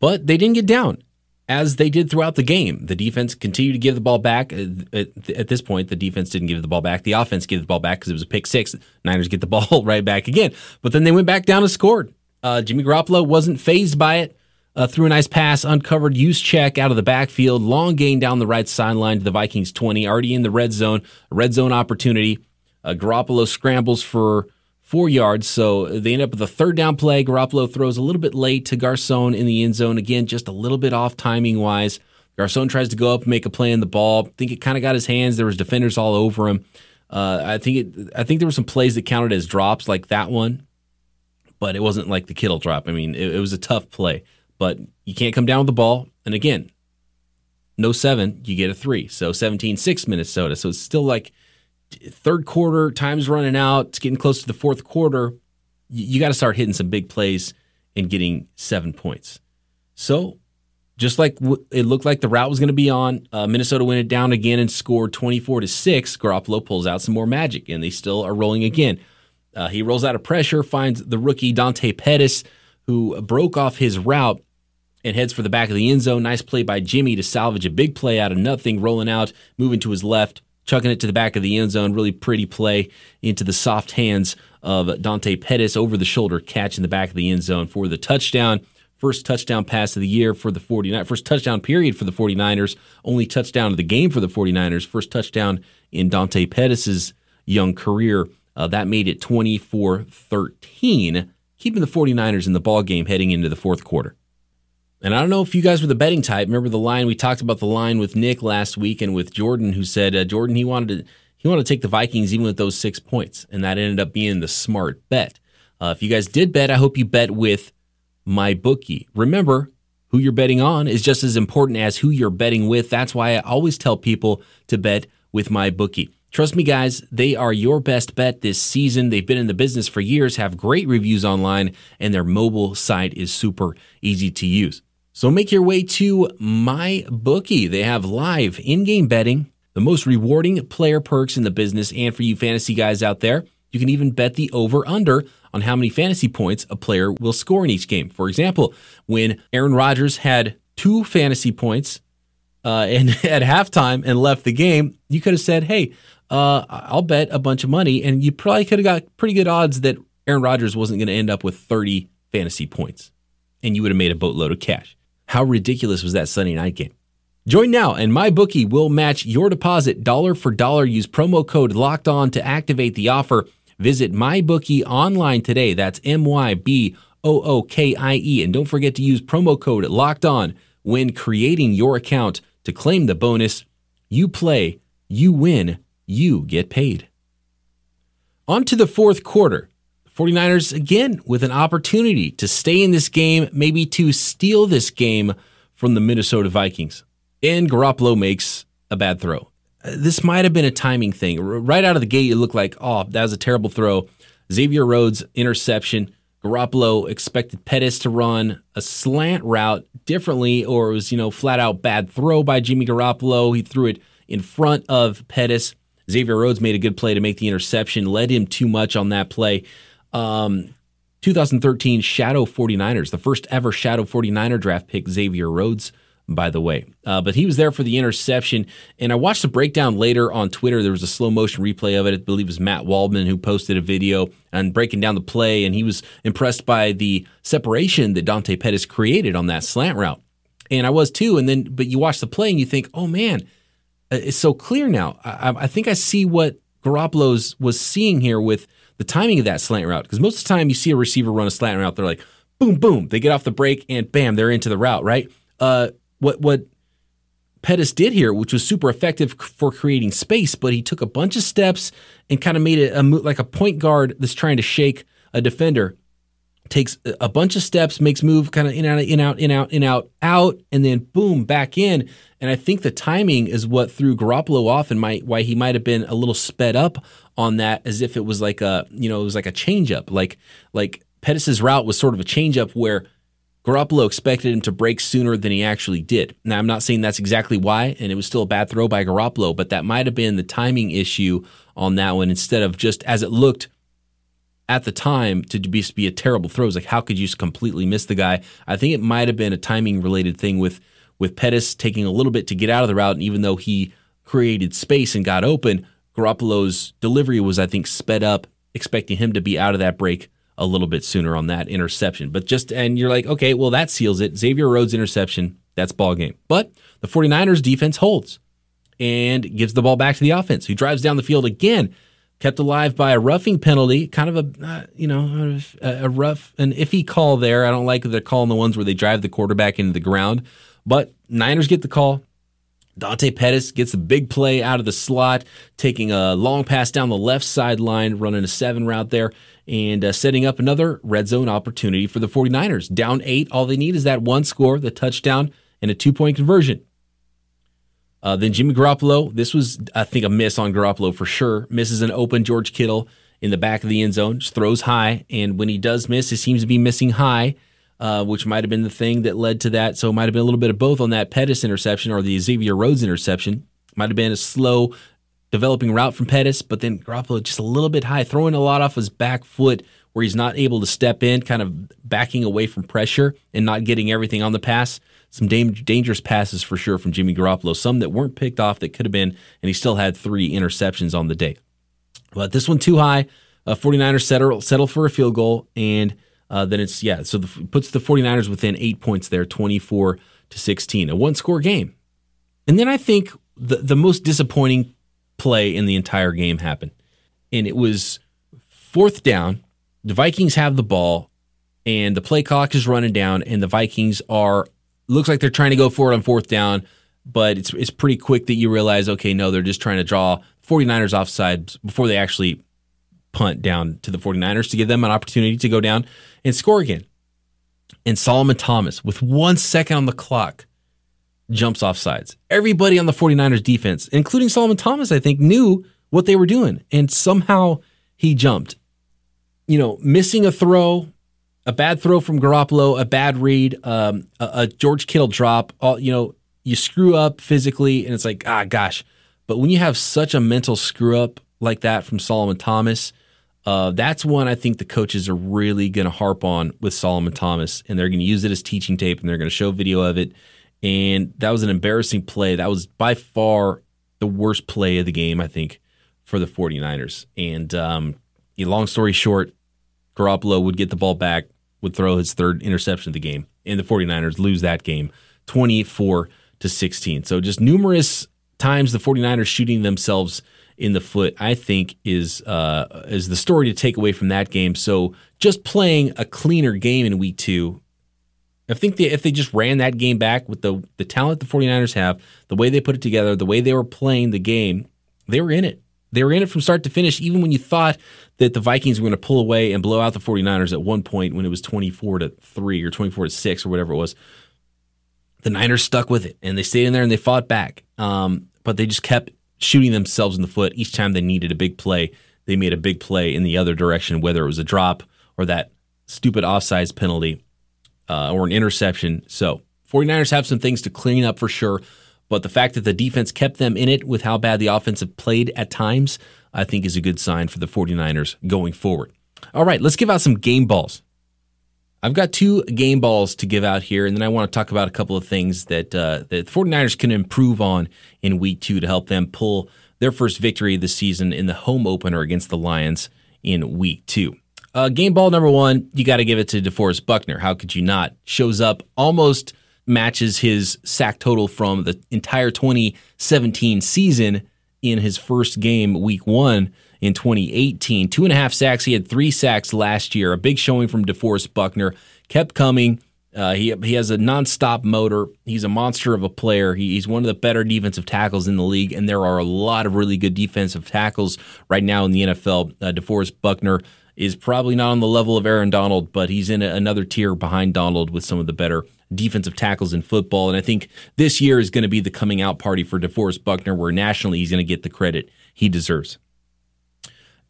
[0.00, 1.02] But they didn't get down
[1.48, 2.86] as they did throughout the game.
[2.86, 4.52] The defense continued to give the ball back.
[4.52, 7.02] Uh, at, this point, the defense didn't give the ball back.
[7.02, 8.74] The offense gave the ball back because it was a pick six.
[9.04, 10.52] Niners get the ball right back again.
[10.82, 12.14] But then they went back down and scored.
[12.42, 14.36] Uh, Jimmy Garoppolo wasn't fazed by it
[14.76, 18.46] uh, threw a nice pass, uncovered Juszczyk out of the backfield, long gain down the
[18.46, 22.40] right sideline to the Vikings 20, already in the red zone, red zone opportunity.
[22.82, 24.48] Uh, Garoppolo scrambles for
[24.84, 27.24] four yards, so they end up with a third down play.
[27.24, 29.98] Garoppolo throws a little bit late to Garcon in the end zone.
[29.98, 31.98] Again, just a little bit off timing wise.
[32.36, 34.28] Garcon tries to go up and make a play in the ball.
[34.28, 35.36] I think it kind of got his hands.
[35.36, 36.64] There was defenders all over him.
[37.10, 38.12] Uh, I think it.
[38.14, 40.66] I think there were some plays that counted as drops, like that one,
[41.58, 42.88] but it wasn't like the Kittle drop.
[42.88, 44.22] I mean, it, it was a tough play
[44.58, 46.08] but you can't come down with the ball.
[46.24, 46.70] And again,
[47.76, 49.08] no seven, you get a three.
[49.08, 50.56] So 17 6 Minnesota.
[50.56, 51.32] So it's still like
[51.94, 53.88] third quarter, time's running out.
[53.88, 55.34] It's getting close to the fourth quarter.
[55.88, 57.54] You, you got to start hitting some big plays
[57.96, 59.40] and getting seven points.
[59.94, 60.38] So,
[60.96, 63.84] just like w- it looked like the route was going to be on, uh, Minnesota
[63.84, 66.16] went it down again and scored 24 to 6.
[66.16, 69.00] Garoppolo pulls out some more magic, and they still are rolling again.
[69.54, 72.44] Uh, he rolls out of pressure, finds the rookie Dante Pettis,
[72.86, 74.42] who broke off his route
[75.04, 76.22] and heads for the back of the end zone.
[76.22, 79.78] Nice play by Jimmy to salvage a big play out of nothing, rolling out, moving
[79.80, 81.92] to his left, chucking it to the back of the end zone.
[81.92, 82.90] Really pretty play
[83.22, 87.14] into the soft hands of Dante Pettis over the shoulder catch in the back of
[87.14, 88.60] the end zone for the touchdown.
[88.96, 91.06] First touchdown pass of the year for the 49ers.
[91.06, 92.76] First touchdown period for the 49ers.
[93.04, 94.86] Only touchdown of the game for the 49ers.
[94.86, 97.12] First touchdown in Dante Pettis's
[97.44, 98.28] young career.
[98.56, 103.48] Uh, that made it 24 13, keeping the 49ers in the ball game heading into
[103.48, 104.16] the fourth quarter.
[105.04, 106.48] And I don't know if you guys were the betting type.
[106.48, 109.74] Remember the line we talked about the line with Nick last week and with Jordan,
[109.74, 111.04] who said uh, Jordan he wanted to
[111.36, 114.14] he wanted to take the Vikings even with those six points, and that ended up
[114.14, 115.38] being the smart bet.
[115.78, 117.70] Uh, if you guys did bet, I hope you bet with
[118.24, 119.06] my bookie.
[119.14, 119.70] Remember,
[120.08, 122.88] who you're betting on is just as important as who you're betting with.
[122.88, 126.14] That's why I always tell people to bet with my bookie.
[126.30, 129.10] Trust me, guys, they are your best bet this season.
[129.10, 133.12] They've been in the business for years, have great reviews online, and their mobile site
[133.14, 134.80] is super easy to use.
[135.16, 137.68] So make your way to my bookie.
[137.68, 142.24] They have live in-game betting, the most rewarding player perks in the business, and for
[142.24, 145.88] you fantasy guys out there, you can even bet the over under on how many
[145.88, 148.10] fantasy points a player will score in each game.
[148.10, 148.74] For example,
[149.06, 152.00] when Aaron Rodgers had two fantasy points
[152.64, 155.92] uh, and at halftime and left the game, you could have said, "Hey,
[156.28, 159.46] uh, I'll bet a bunch of money," and you probably could have got pretty good
[159.46, 159.96] odds that
[160.26, 163.12] Aaron Rodgers wasn't going to end up with 30 fantasy points,
[163.62, 164.96] and you would have made a boatload of cash.
[165.34, 166.94] How ridiculous was that Sunday night game?
[167.48, 170.84] Join now, and my bookie will match your deposit dollar for dollar.
[170.84, 173.48] Use promo code Locked On to activate the offer.
[173.80, 175.74] Visit MyBookie online today.
[175.74, 178.44] That's M Y B O O K I E.
[178.44, 183.06] And don't forget to use promo code Locked On when creating your account to claim
[183.06, 183.64] the bonus.
[184.08, 187.08] You play, you win, you get paid.
[188.46, 189.68] On to the fourth quarter.
[190.16, 195.34] 49ers again with an opportunity to stay in this game, maybe to steal this game
[195.74, 197.04] from the Minnesota Vikings.
[197.42, 199.50] And Garoppolo makes a bad throw.
[199.82, 201.40] Uh, this might have been a timing thing.
[201.40, 204.08] Right out of the gate, it looked like, oh, that was a terrible throw.
[204.52, 206.14] Xavier Rhodes interception.
[206.44, 211.58] Garoppolo expected Pettis to run a slant route differently, or it was, you know, flat
[211.58, 213.56] out bad throw by Jimmy Garoppolo.
[213.56, 215.74] He threw it in front of Pettis.
[216.10, 219.08] Xavier Rhodes made a good play to make the interception, led him too much on
[219.08, 219.64] that play.
[220.14, 220.74] Um,
[221.22, 225.90] 2013 Shadow 49ers, the first ever Shadow 49er draft pick, Xavier Rhodes,
[226.28, 226.84] by the way.
[227.06, 228.66] Uh, but he was there for the interception.
[228.98, 230.82] And I watched the breakdown later on Twitter.
[230.82, 232.14] There was a slow motion replay of it.
[232.14, 235.64] I believe it was Matt Waldman who posted a video and breaking down the play.
[235.64, 240.20] And he was impressed by the separation that Dante Pettis created on that slant route.
[240.70, 241.38] And I was too.
[241.38, 243.42] And then, but you watch the play and you think, oh man,
[244.12, 245.18] uh, it's so clear now.
[245.24, 248.66] I, I think I see what Garoppolo's was seeing here with
[248.98, 250.04] the timing of that slant route.
[250.04, 252.20] Because most of the time you see a receiver run a slant route, they're like,
[252.58, 253.08] boom, boom.
[253.08, 255.30] They get off the break and bam, they're into the route, right?
[255.60, 256.66] Uh, what what
[257.62, 261.34] Pettis did here, which was super effective for creating space, but he took a bunch
[261.34, 261.92] of steps
[262.28, 265.40] and kind of made it a, like a point guard that's trying to shake a
[265.40, 265.96] defender.
[266.70, 269.70] Takes a bunch of steps, makes move kind of in out, in out, in out,
[269.70, 272.08] in out, out, and then boom, back in.
[272.40, 275.74] And I think the timing is what threw Garoppolo off, and might why he might
[275.74, 277.04] have been a little sped up
[277.36, 280.10] on that, as if it was like a you know it was like a changeup,
[280.10, 280.38] like
[280.72, 283.04] like Pettis's route was sort of a changeup where
[283.64, 286.36] Garoppolo expected him to break sooner than he actually did.
[286.44, 289.04] Now, I'm not saying that's exactly why, and it was still a bad throw by
[289.04, 291.42] Garoppolo, but that might have been the timing issue
[291.74, 293.68] on that one instead of just as it looked
[294.68, 296.66] at the time to be, to be a terrible throw.
[296.66, 298.42] It's like, how could you completely miss the guy?
[298.66, 300.80] I think it might have been a timing related thing with,
[301.18, 303.56] with Pettis taking a little bit to get out of the route, and even though
[303.56, 303.92] he
[304.24, 309.40] created space and got open, Garoppolo's delivery was, I think, sped up, expecting him to
[309.40, 312.30] be out of that break a little bit sooner on that interception.
[312.30, 314.38] But just, and you're like, okay, well, that seals it.
[314.38, 316.34] Xavier Rhodes interception, that's ball game.
[316.48, 318.38] But the 49ers defense holds
[319.00, 321.94] and gives the ball back to the offense, who drives down the field again,
[322.44, 326.52] kept alive by a roughing penalty, kind of a, uh, you know, a, a, rough,
[326.58, 327.64] an iffy call there.
[327.64, 330.00] I don't like the call on the ones where they drive the quarterback into the
[330.00, 330.42] ground.
[330.84, 332.22] But Niners get the call.
[332.98, 335.46] Dante Pettis gets a big play out of the slot,
[335.78, 339.32] taking a long pass down the left sideline, running a seven route there
[339.66, 342.92] and uh, setting up another red zone opportunity for the 49ers.
[342.92, 346.36] Down eight, all they need is that one score, the touchdown, and a two point
[346.36, 346.84] conversion.
[348.24, 351.68] Uh, then Jimmy Garoppolo, this was, I think, a miss on Garoppolo for sure.
[351.70, 353.06] Misses an open George Kittle
[353.40, 355.26] in the back of the end zone, just throws high.
[355.28, 357.54] And when he does miss, he seems to be missing high.
[358.00, 359.96] uh, which might have been the thing that led to that.
[359.96, 362.22] So it might have been a little bit of both on that Pettis interception or
[362.22, 363.66] the Xavier Rhodes interception.
[363.96, 364.94] Might have been a slow
[365.50, 368.82] developing route from Pettis, but then Garoppolo just a little bit high, throwing a lot
[368.82, 369.84] off his back foot
[370.14, 373.84] where he's not able to step in, kind of backing away from pressure and not
[373.84, 375.00] getting everything on the pass.
[375.30, 379.04] Some dangerous passes for sure from Jimmy Garoppolo, some that weren't picked off that could
[379.04, 381.56] have been, and he still had three interceptions on the day.
[382.30, 383.26] But this one too high.
[383.66, 386.16] Uh, 49ers settle, settle for a field goal, and
[386.48, 390.18] uh, then it's, yeah, so the, puts the 49ers within eight points there, 24
[390.50, 391.94] to 16, a one score game.
[392.68, 394.94] And then I think the, the most disappointing
[395.38, 396.92] play in the entire game happened.
[397.50, 398.20] And it was
[398.68, 399.63] fourth down.
[400.04, 401.30] The Vikings have the ball,
[401.86, 404.66] and the play clock is running down, and the Vikings are
[405.08, 406.86] looks like they're trying to go for it on fourth down,
[407.26, 410.40] but it's it's pretty quick that you realize, okay, no, they're just trying to draw
[410.66, 412.62] 49ers offside before they actually
[413.32, 416.06] punt down to the 49ers to give them an opportunity to go down
[416.44, 417.04] and score again.
[418.06, 420.66] And Solomon Thomas, with one second on the clock,
[421.50, 422.36] jumps off sides.
[422.50, 426.82] Everybody on the 49ers defense, including Solomon Thomas, I think, knew what they were doing.
[426.92, 427.80] And somehow
[428.16, 428.76] he jumped.
[429.66, 431.08] You know, missing a throw,
[431.66, 435.72] a bad throw from Garoppolo, a bad read, um, a, a, George Kittle drop.
[435.80, 439.04] All you know, you screw up physically, and it's like, ah, gosh.
[439.46, 443.12] But when you have such a mental screw up like that from Solomon Thomas,
[443.66, 447.32] uh, that's one I think the coaches are really going to harp on with Solomon
[447.32, 449.70] Thomas, and they're going to use it as teaching tape, and they're going to show
[449.70, 450.32] video of it
[450.84, 452.56] and that was an embarrassing play.
[452.56, 453.82] That was by far
[454.18, 455.80] the worst play of the game, I think,
[456.24, 457.24] for the 49ers.
[457.38, 458.16] And um,
[458.58, 459.52] long story short,
[460.16, 461.44] Garoppolo would get the ball back,
[461.80, 465.10] would throw his third interception of the game, and the 49ers lose that game
[465.46, 466.28] 24
[466.60, 467.24] to 16.
[467.24, 468.26] So just numerous
[468.58, 470.42] times the 49ers shooting themselves
[470.76, 474.50] in the foot, I think is uh, is the story to take away from that
[474.50, 474.74] game.
[474.74, 477.80] So just playing a cleaner game in week two
[478.68, 481.46] I think they, if they just ran that game back with the the talent the
[481.46, 484.88] 49ers have, the way they put it together, the way they were playing the game,
[485.28, 485.82] they were in it.
[486.14, 487.98] They were in it from start to finish, even when you thought
[488.38, 491.02] that the Vikings were going to pull away and blow out the 49ers at one
[491.02, 494.14] point when it was 24 to 3 or 24 to 6 or whatever it was.
[495.42, 497.82] The Niners stuck with it and they stayed in there and they fought back.
[497.98, 501.56] Um, but they just kept shooting themselves in the foot each time they needed a
[501.56, 502.12] big play.
[502.46, 505.02] They made a big play in the other direction, whether it was a drop
[505.36, 505.72] or that
[506.06, 507.42] stupid offsides penalty
[508.08, 509.24] uh, or an interception.
[509.26, 511.80] So 49ers have some things to clean up for sure.
[512.28, 515.00] But the fact that the defense kept them in it with how bad the offense
[515.00, 516.18] have played at times,
[516.52, 519.12] I think is a good sign for the 49ers going forward.
[519.52, 521.02] All right, let's give out some game balls.
[522.02, 524.70] I've got two game balls to give out here, and then I want to talk
[524.70, 527.88] about a couple of things that uh, that the 49ers can improve on
[528.20, 531.86] in week two to help them pull their first victory this season in the home
[531.86, 533.08] opener against the Lions
[533.42, 534.36] in week two.
[534.74, 537.38] Uh, game ball number one, you got to give it to DeForest Buckner.
[537.38, 538.14] How could you not?
[538.24, 539.54] Shows up, almost
[539.86, 544.48] matches his sack total from the entire 2017 season
[544.82, 548.08] in his first game, week one in 2018.
[548.08, 548.84] Two and a half sacks.
[548.84, 550.32] He had three sacks last year.
[550.32, 551.94] A big showing from DeForest Buckner.
[552.28, 553.00] Kept coming.
[553.34, 555.26] Uh, he he has a nonstop motor.
[555.44, 556.74] He's a monster of a player.
[556.74, 559.44] He, he's one of the better defensive tackles in the league, and there are a
[559.44, 561.36] lot of really good defensive tackles
[561.68, 562.74] right now in the NFL.
[562.80, 563.80] Uh, DeForest Buckner
[564.16, 567.74] is probably not on the level of Aaron Donald, but he's in another tier behind
[567.74, 570.48] Donald with some of the better defensive tackles in football.
[570.48, 573.44] And I think this year is going to be the coming out party for DeForest
[573.44, 576.18] Buckner, where nationally he's going to get the credit he deserves.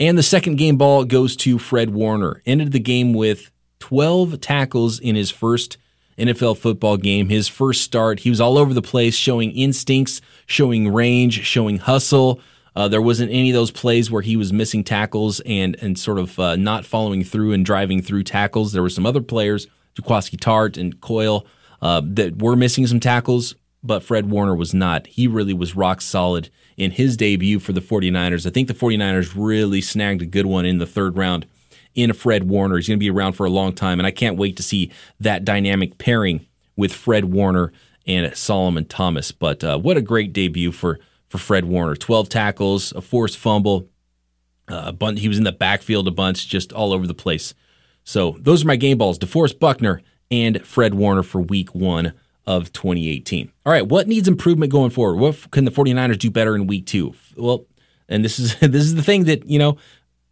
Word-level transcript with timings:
And 0.01 0.19
the 0.19 0.23
second 0.23 0.57
game 0.57 0.77
ball 0.77 1.05
goes 1.05 1.37
to 1.37 1.59
Fred 1.59 1.91
Warner. 1.91 2.43
Ended 2.47 2.73
the 2.73 2.81
game 2.81 3.13
with 3.13 3.51
12 3.79 4.41
tackles 4.41 4.99
in 4.99 5.15
his 5.15 5.31
first 5.31 5.79
NFL 6.19 6.59
football 6.59 6.97
game. 6.97 7.29
His 7.29 7.49
first 7.49 7.83
start, 7.83 8.21
he 8.21 8.31
was 8.31 8.41
all 8.41 8.59
over 8.59 8.75
the 8.75 8.83
place, 8.83 9.15
showing 9.15 9.51
instincts, 9.53 10.21
showing 10.47 10.93
range, 10.93 11.45
showing 11.45 11.79
hustle. 11.79 12.41
Uh, 12.77 12.89
there 12.89 13.03
wasn't 13.03 13.31
any 13.31 13.51
of 13.51 13.55
those 13.55 13.71
plays 13.71 14.11
where 14.11 14.23
he 14.23 14.37
was 14.37 14.53
missing 14.53 14.83
tackles 14.83 15.41
and 15.41 15.77
and 15.81 15.99
sort 15.99 16.19
of 16.19 16.39
uh, 16.41 16.57
not 16.57 16.85
following 16.85 17.23
through 17.23 17.53
and 17.53 17.65
driving 17.65 18.03
through 18.03 18.25
tackles. 18.25 18.73
There 18.73 18.83
were 18.83 18.91
some 18.91 19.07
other 19.07 19.21
players, 19.21 19.69
Jaquiski 19.95 20.39
Tartt 20.39 20.77
and 20.77 21.01
Coyle, 21.01 21.47
uh, 21.83 22.01
that 22.05 22.41
were 22.41 22.57
missing 22.57 22.87
some 22.87 23.01
tackles, 23.01 23.55
but 23.83 24.03
Fred 24.03 24.31
Warner 24.31 24.55
was 24.55 24.73
not. 24.73 25.07
He 25.07 25.27
really 25.27 25.53
was 25.53 25.77
rock 25.77 26.01
solid 26.01 26.49
in 26.77 26.93
his 26.93 27.17
debut 27.17 27.59
for 27.59 27.73
the 27.73 27.81
49ers. 27.81 28.47
I 28.47 28.51
think 28.51 28.69
the 28.69 28.75
49ers 28.75 29.35
really 29.37 29.81
snagged 29.81 30.23
a 30.23 30.27
good 30.27 30.47
one 30.47 30.65
in 30.65 30.79
the 30.79 30.87
third 30.87 31.17
round 31.17 31.47
in 31.95 32.13
Fred 32.13 32.45
Warner. 32.45 32.77
He's 32.77 32.89
going 32.89 32.99
to 32.99 33.05
be 33.05 33.11
around 33.11 33.35
for 33.35 33.47
a 33.47 33.51
long 33.51 33.73
time, 33.73 34.01
and 34.01 34.07
I 34.07 34.11
can't 34.11 34.37
wait 34.37 34.57
to 34.57 34.63
see 34.63 34.91
that 35.21 35.45
dynamic 35.45 35.99
pairing 35.99 36.47
with 36.77 36.93
Fred 36.93 37.27
Warner 37.27 37.73
and 38.07 38.35
Solomon 38.37 38.87
Thomas. 38.87 39.31
But 39.33 39.63
uh, 39.63 39.79
what 39.79 39.97
a 39.97 40.03
great 40.03 40.33
debut 40.33 40.73
for 40.73 40.99
for 41.29 41.39
Fred 41.39 41.65
Warner. 41.65 41.97
12 41.97 42.29
tackles, 42.29 42.93
a 42.93 43.01
forced 43.01 43.37
fumble. 43.37 43.89
Uh, 44.71 44.85
a 44.87 44.93
bunch, 44.93 45.19
he 45.19 45.27
was 45.27 45.37
in 45.37 45.43
the 45.43 45.53
backfield 45.53 46.07
a 46.07 46.13
bunch, 46.13 46.47
just 46.47 46.73
all 46.73 46.93
over 46.93 47.09
the 47.09 47.15
place. 47.15 47.55
So 48.05 48.37
those 48.41 48.65
are 48.65 48.69
my 48.69 48.77
game 48.77 48.99
balls 48.99 49.19
DeForest 49.19 49.59
Buckner 49.59 50.03
and 50.31 50.65
Fred 50.65 50.95
Warner 50.95 51.23
for 51.23 51.41
week 51.41 51.75
one 51.75 52.13
of 52.47 52.73
2018. 52.73 53.51
All 53.65 53.73
right, 53.73 53.87
what 53.87 54.07
needs 54.07 54.29
improvement 54.29 54.71
going 54.71 54.91
forward? 54.91 55.17
What 55.17 55.51
can 55.51 55.65
the 55.65 55.71
49ers 55.71 56.19
do 56.19 56.31
better 56.31 56.55
in 56.55 56.67
week 56.67 56.87
two? 56.87 57.15
Well, 57.37 57.67
and 58.09 58.25
this 58.25 58.39
is 58.39 58.57
this 58.61 58.83
is 58.83 58.95
the 58.95 59.03
thing 59.03 59.25
that, 59.25 59.49
you 59.49 59.59
know, 59.59 59.79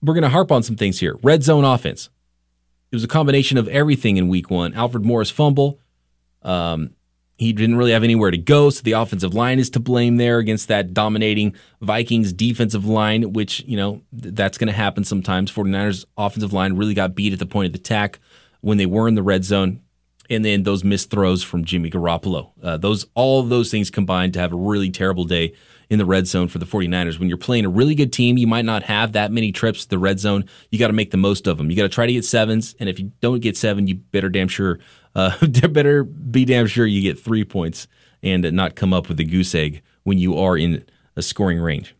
we're 0.03 0.15
going 0.15 0.23
to 0.23 0.29
harp 0.29 0.53
on 0.53 0.63
some 0.63 0.77
things 0.77 1.01
here. 1.01 1.19
Red 1.23 1.43
zone 1.43 1.65
offense. 1.65 2.11
It 2.91 2.97
was 2.97 3.05
a 3.05 3.09
combination 3.09 3.57
of 3.57 3.69
everything 3.69 4.19
in 4.19 4.29
week 4.29 4.51
one. 4.51 4.75
Alfred 4.75 5.05
Morris 5.05 5.31
fumble, 5.31 5.79
um, 6.43 6.91
he 7.43 7.53
didn't 7.53 7.77
really 7.77 7.93
have 7.93 8.05
anywhere 8.05 8.31
to 8.31 8.39
go, 8.39 8.71
so 8.71 8.83
the 8.83 8.93
offensive 8.93 9.35
line 9.35 9.59
is 9.59 9.69
to 9.71 9.81
blame 9.81 10.17
there 10.17 10.39
against 10.39 10.69
that 10.69 10.95
dominating 10.95 11.55
Vikings 11.81 12.33
defensive 12.33 12.87
line, 12.87 13.33
which, 13.33 13.61
you 13.67 13.77
know, 13.77 14.03
that's 14.13 14.57
going 14.59 14.69
to 14.69 14.73
happen 14.73 15.05
sometimes. 15.05 15.53
49ers 15.53 16.05
offensive 16.17 16.53
line 16.53 16.75
really 16.75 16.95
got 16.95 17.15
beat 17.15 17.33
at 17.33 17.39
the 17.39 17.47
point 17.47 17.69
of 17.69 17.75
attack 17.75 18.19
when 18.61 18.79
they 18.79 18.87
were 18.87 19.09
in 19.09 19.15
the 19.15 19.23
red 19.23 19.45
zone. 19.45 19.81
and 20.31 20.45
then 20.45 20.63
those 20.63 20.85
missed 20.85 21.11
throws 21.11 21.43
from 21.43 21.65
Jimmy 21.65 21.91
Garoppolo. 21.91 22.53
Uh, 22.63 22.77
those 22.77 23.07
all 23.15 23.41
of 23.41 23.49
those 23.49 23.71
things 23.71 23.91
combined 23.91 24.33
to 24.35 24.41
have 24.41 24.53
a 24.53 24.57
really 24.57 24.91
terrible 24.91 25.25
day 25.25 25.53
in 25.91 25.99
the 25.99 26.07
red 26.07 26.27
zone 26.27 26.49
for 26.49 26.59
the 26.59 26.65
49ers. 26.65 27.19
When 27.19 27.29
you're 27.29 27.37
playing 27.37 27.67
a 27.67 27.69
really 27.69 27.95
good 27.95 28.13
team, 28.13 28.39
you 28.39 28.47
might 28.47 28.65
not 28.65 28.85
have 28.85 29.13
that 29.13 29.31
many 29.31 29.53
trips 29.53 29.83
to 29.83 29.91
the 29.91 29.99
red 29.99 30.19
zone. 30.19 30.45
You 30.71 30.79
got 30.79 30.87
to 30.87 30.95
make 30.95 31.11
the 31.11 31.19
most 31.19 31.47
of 31.47 31.59
them. 31.59 31.71
You 31.71 31.77
got 31.77 31.83
to 31.83 31.89
try 31.91 32.07
to 32.07 32.13
get 32.13 32.25
sevens, 32.25 32.75
and 32.81 32.89
if 32.89 32.99
you 32.99 33.13
don't 33.21 33.41
get 33.41 33.57
seven, 33.57 33.87
you 33.87 33.97
better 33.97 34.31
damn 34.31 34.49
sure 34.49 34.79
uh, 35.15 35.47
better 35.71 36.05
be 36.05 36.45
damn 36.45 36.67
sure 36.67 36.87
you 36.87 37.03
get 37.03 37.19
three 37.19 37.45
points 37.45 37.87
and 38.23 38.51
not 38.53 38.77
come 38.77 38.93
up 38.93 39.09
with 39.09 39.19
a 39.21 39.25
goose 39.25 39.55
egg 39.55 39.83
when 40.05 40.19
you 40.19 40.39
are 40.39 40.57
in 40.57 40.85
a 41.17 41.23
scoring 41.23 41.59
range. 41.59 41.95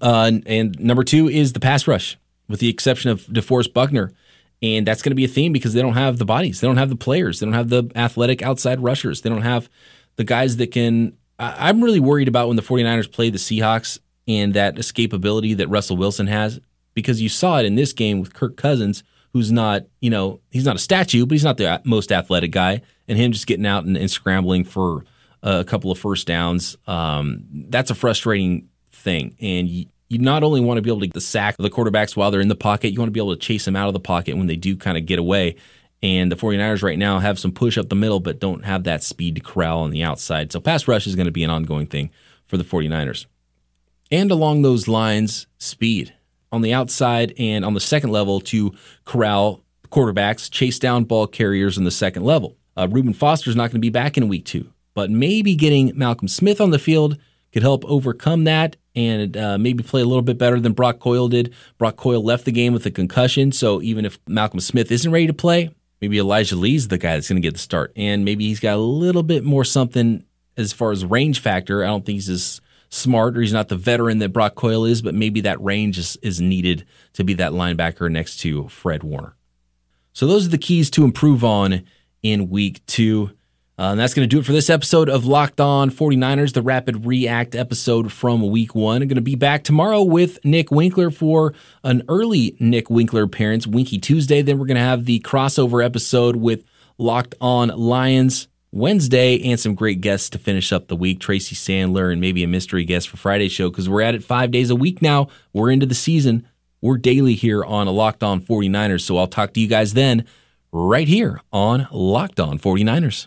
Uh, 0.00 0.32
and 0.46 0.78
number 0.80 1.04
two 1.04 1.28
is 1.28 1.52
the 1.52 1.60
pass 1.60 1.86
rush, 1.86 2.18
with 2.48 2.60
the 2.60 2.68
exception 2.68 3.10
of 3.10 3.22
DeForest 3.26 3.72
Buckner. 3.72 4.12
And 4.60 4.86
that's 4.86 5.02
going 5.02 5.12
to 5.12 5.16
be 5.16 5.24
a 5.24 5.28
theme 5.28 5.52
because 5.52 5.72
they 5.72 5.82
don't 5.82 5.94
have 5.94 6.18
the 6.18 6.24
bodies. 6.24 6.60
They 6.60 6.66
don't 6.66 6.78
have 6.78 6.88
the 6.88 6.96
players. 6.96 7.38
They 7.38 7.46
don't 7.46 7.54
have 7.54 7.68
the 7.68 7.90
athletic 7.94 8.42
outside 8.42 8.80
rushers. 8.80 9.20
They 9.20 9.30
don't 9.30 9.42
have 9.42 9.70
the 10.16 10.24
guys 10.24 10.56
that 10.56 10.72
can. 10.72 11.16
I'm 11.38 11.82
really 11.82 12.00
worried 12.00 12.26
about 12.26 12.48
when 12.48 12.56
the 12.56 12.62
49ers 12.62 13.10
play 13.10 13.30
the 13.30 13.38
Seahawks 13.38 14.00
and 14.26 14.54
that 14.54 14.74
escapability 14.74 15.56
that 15.56 15.68
Russell 15.68 15.96
Wilson 15.96 16.26
has 16.26 16.60
because 16.94 17.22
you 17.22 17.28
saw 17.28 17.58
it 17.60 17.64
in 17.64 17.76
this 17.76 17.92
game 17.92 18.18
with 18.18 18.34
Kirk 18.34 18.56
Cousins, 18.56 19.04
who's 19.32 19.52
not, 19.52 19.84
you 20.00 20.10
know, 20.10 20.40
he's 20.50 20.64
not 20.64 20.76
a 20.76 20.80
statue, 20.80 21.26
but 21.26 21.34
he's 21.34 21.44
not 21.44 21.56
the 21.56 21.80
most 21.84 22.12
athletic 22.12 22.50
guy. 22.50 22.82
And 23.06 23.18
him 23.18 23.32
just 23.32 23.46
getting 23.46 23.66
out 23.66 23.84
and, 23.84 23.96
and 23.96 24.10
scrambling 24.10 24.64
for 24.64 25.04
a 25.42 25.64
couple 25.64 25.90
of 25.90 25.98
first 25.98 26.26
downs, 26.26 26.76
um, 26.86 27.44
that's 27.68 27.90
a 27.90 27.94
frustrating 27.94 28.68
thing. 28.90 29.36
And 29.40 29.68
you, 29.68 29.86
you 30.08 30.18
not 30.18 30.42
only 30.42 30.60
want 30.60 30.78
to 30.78 30.82
be 30.82 30.90
able 30.90 31.00
to 31.00 31.06
get 31.06 31.14
the 31.14 31.20
sack 31.20 31.56
the 31.58 31.70
quarterbacks 31.70 32.16
while 32.16 32.30
they're 32.30 32.40
in 32.40 32.48
the 32.48 32.56
pocket, 32.56 32.92
you 32.92 32.98
want 32.98 33.08
to 33.08 33.12
be 33.12 33.20
able 33.20 33.34
to 33.34 33.40
chase 33.40 33.64
them 33.64 33.76
out 33.76 33.88
of 33.88 33.94
the 33.94 34.00
pocket 34.00 34.36
when 34.36 34.46
they 34.46 34.56
do 34.56 34.76
kind 34.76 34.96
of 34.96 35.06
get 35.06 35.18
away. 35.18 35.56
And 36.02 36.30
the 36.30 36.36
49ers 36.36 36.82
right 36.82 36.98
now 36.98 37.18
have 37.18 37.38
some 37.38 37.52
push 37.52 37.76
up 37.76 37.88
the 37.88 37.96
middle, 37.96 38.20
but 38.20 38.38
don't 38.38 38.64
have 38.64 38.84
that 38.84 39.02
speed 39.02 39.34
to 39.34 39.40
corral 39.40 39.80
on 39.80 39.90
the 39.90 40.02
outside. 40.02 40.52
So 40.52 40.60
pass 40.60 40.86
rush 40.86 41.06
is 41.06 41.16
going 41.16 41.26
to 41.26 41.32
be 41.32 41.44
an 41.44 41.50
ongoing 41.50 41.86
thing 41.86 42.10
for 42.46 42.56
the 42.56 42.64
49ers. 42.64 43.26
And 44.10 44.30
along 44.30 44.62
those 44.62 44.88
lines, 44.88 45.46
speed 45.58 46.14
on 46.52 46.62
the 46.62 46.72
outside 46.72 47.34
and 47.38 47.64
on 47.64 47.74
the 47.74 47.80
second 47.80 48.10
level 48.10 48.40
to 48.40 48.72
corral 49.04 49.62
quarterbacks, 49.90 50.50
chase 50.50 50.78
down 50.78 51.04
ball 51.04 51.26
carriers 51.26 51.78
in 51.78 51.84
the 51.84 51.90
second 51.90 52.24
level. 52.24 52.56
Uh, 52.76 52.88
Reuben 52.90 53.12
Foster 53.12 53.50
is 53.50 53.56
not 53.56 53.70
going 53.70 53.72
to 53.72 53.78
be 53.80 53.90
back 53.90 54.16
in 54.16 54.28
week 54.28 54.44
two, 54.44 54.72
but 54.94 55.10
maybe 55.10 55.54
getting 55.54 55.92
Malcolm 55.96 56.28
Smith 56.28 56.60
on 56.60 56.70
the 56.70 56.78
field 56.78 57.18
could 57.52 57.62
help 57.62 57.84
overcome 57.86 58.44
that 58.44 58.76
and 58.94 59.36
uh, 59.36 59.56
maybe 59.58 59.82
play 59.82 60.00
a 60.00 60.04
little 60.04 60.22
bit 60.22 60.38
better 60.38 60.60
than 60.60 60.72
Brock 60.72 60.98
Coyle 60.98 61.28
did. 61.28 61.54
Brock 61.78 61.96
Coyle 61.96 62.22
left 62.22 62.44
the 62.44 62.52
game 62.52 62.72
with 62.72 62.84
a 62.86 62.90
concussion, 62.90 63.52
so 63.52 63.80
even 63.80 64.04
if 64.04 64.18
Malcolm 64.28 64.60
Smith 64.60 64.90
isn't 64.90 65.10
ready 65.10 65.26
to 65.26 65.32
play, 65.32 65.70
maybe 66.00 66.18
Elijah 66.18 66.56
Lee's 66.56 66.88
the 66.88 66.98
guy 66.98 67.14
that's 67.14 67.28
going 67.28 67.40
to 67.40 67.46
get 67.46 67.54
the 67.54 67.60
start, 67.60 67.92
and 67.96 68.24
maybe 68.24 68.46
he's 68.46 68.60
got 68.60 68.74
a 68.74 68.82
little 68.82 69.22
bit 69.22 69.44
more 69.44 69.64
something 69.64 70.24
as 70.56 70.72
far 70.72 70.90
as 70.90 71.04
range 71.04 71.40
factor. 71.40 71.82
I 71.82 71.86
don't 71.86 72.04
think 72.04 72.16
he's 72.16 72.28
as 72.28 72.60
smart 72.88 73.36
or 73.36 73.40
he's 73.40 73.52
not 73.52 73.68
the 73.68 73.76
veteran 73.76 74.18
that 74.18 74.30
Brock 74.32 74.54
Coyle 74.54 74.84
is, 74.84 75.02
but 75.02 75.14
maybe 75.14 75.40
that 75.42 75.62
range 75.62 75.98
is, 75.98 76.16
is 76.22 76.40
needed 76.40 76.86
to 77.14 77.24
be 77.24 77.34
that 77.34 77.52
linebacker 77.52 78.10
next 78.10 78.38
to 78.38 78.68
Fred 78.68 79.02
Warner. 79.02 79.34
So 80.12 80.26
those 80.26 80.46
are 80.46 80.50
the 80.50 80.58
keys 80.58 80.90
to 80.90 81.04
improve 81.04 81.44
on 81.44 81.84
in 82.22 82.48
week 82.48 82.84
two. 82.86 83.30
Uh, 83.78 83.92
and 83.92 84.00
that's 84.00 84.12
going 84.12 84.28
to 84.28 84.34
do 84.34 84.40
it 84.40 84.44
for 84.44 84.50
this 84.50 84.70
episode 84.70 85.08
of 85.08 85.24
Locked 85.24 85.60
On 85.60 85.88
49ers, 85.88 86.52
the 86.52 86.62
Rapid 86.62 87.06
React 87.06 87.54
episode 87.54 88.10
from 88.10 88.48
week 88.50 88.74
one. 88.74 89.02
I'm 89.02 89.08
going 89.08 89.14
to 89.14 89.20
be 89.20 89.36
back 89.36 89.62
tomorrow 89.62 90.02
with 90.02 90.44
Nick 90.44 90.72
Winkler 90.72 91.12
for 91.12 91.54
an 91.84 92.02
early 92.08 92.56
Nick 92.58 92.90
Winkler 92.90 93.22
appearance, 93.22 93.68
Winky 93.68 93.98
Tuesday. 93.98 94.42
Then 94.42 94.58
we're 94.58 94.66
going 94.66 94.78
to 94.78 94.80
have 94.80 95.04
the 95.04 95.20
crossover 95.20 95.84
episode 95.84 96.34
with 96.34 96.64
Locked 96.98 97.36
On 97.40 97.68
Lions 97.68 98.47
Wednesday 98.70 99.42
and 99.50 99.58
some 99.58 99.74
great 99.74 100.00
guests 100.00 100.28
to 100.30 100.38
finish 100.38 100.72
up 100.72 100.88
the 100.88 100.96
week. 100.96 101.20
Tracy 101.20 101.54
Sandler 101.54 102.12
and 102.12 102.20
maybe 102.20 102.44
a 102.44 102.48
mystery 102.48 102.84
guest 102.84 103.08
for 103.08 103.16
Friday's 103.16 103.52
show 103.52 103.70
because 103.70 103.88
we're 103.88 104.02
at 104.02 104.14
it 104.14 104.22
five 104.22 104.50
days 104.50 104.70
a 104.70 104.76
week 104.76 105.00
now. 105.00 105.28
We're 105.52 105.70
into 105.70 105.86
the 105.86 105.94
season. 105.94 106.46
We're 106.80 106.98
daily 106.98 107.34
here 107.34 107.64
on 107.64 107.88
a 107.88 107.90
Locked 107.90 108.22
On 108.22 108.40
49ers. 108.40 109.00
So 109.00 109.16
I'll 109.16 109.26
talk 109.26 109.52
to 109.54 109.60
you 109.60 109.68
guys 109.68 109.94
then 109.94 110.24
right 110.70 111.08
here 111.08 111.40
on 111.52 111.88
Locked 111.90 112.40
On 112.40 112.58
49ers. 112.58 113.26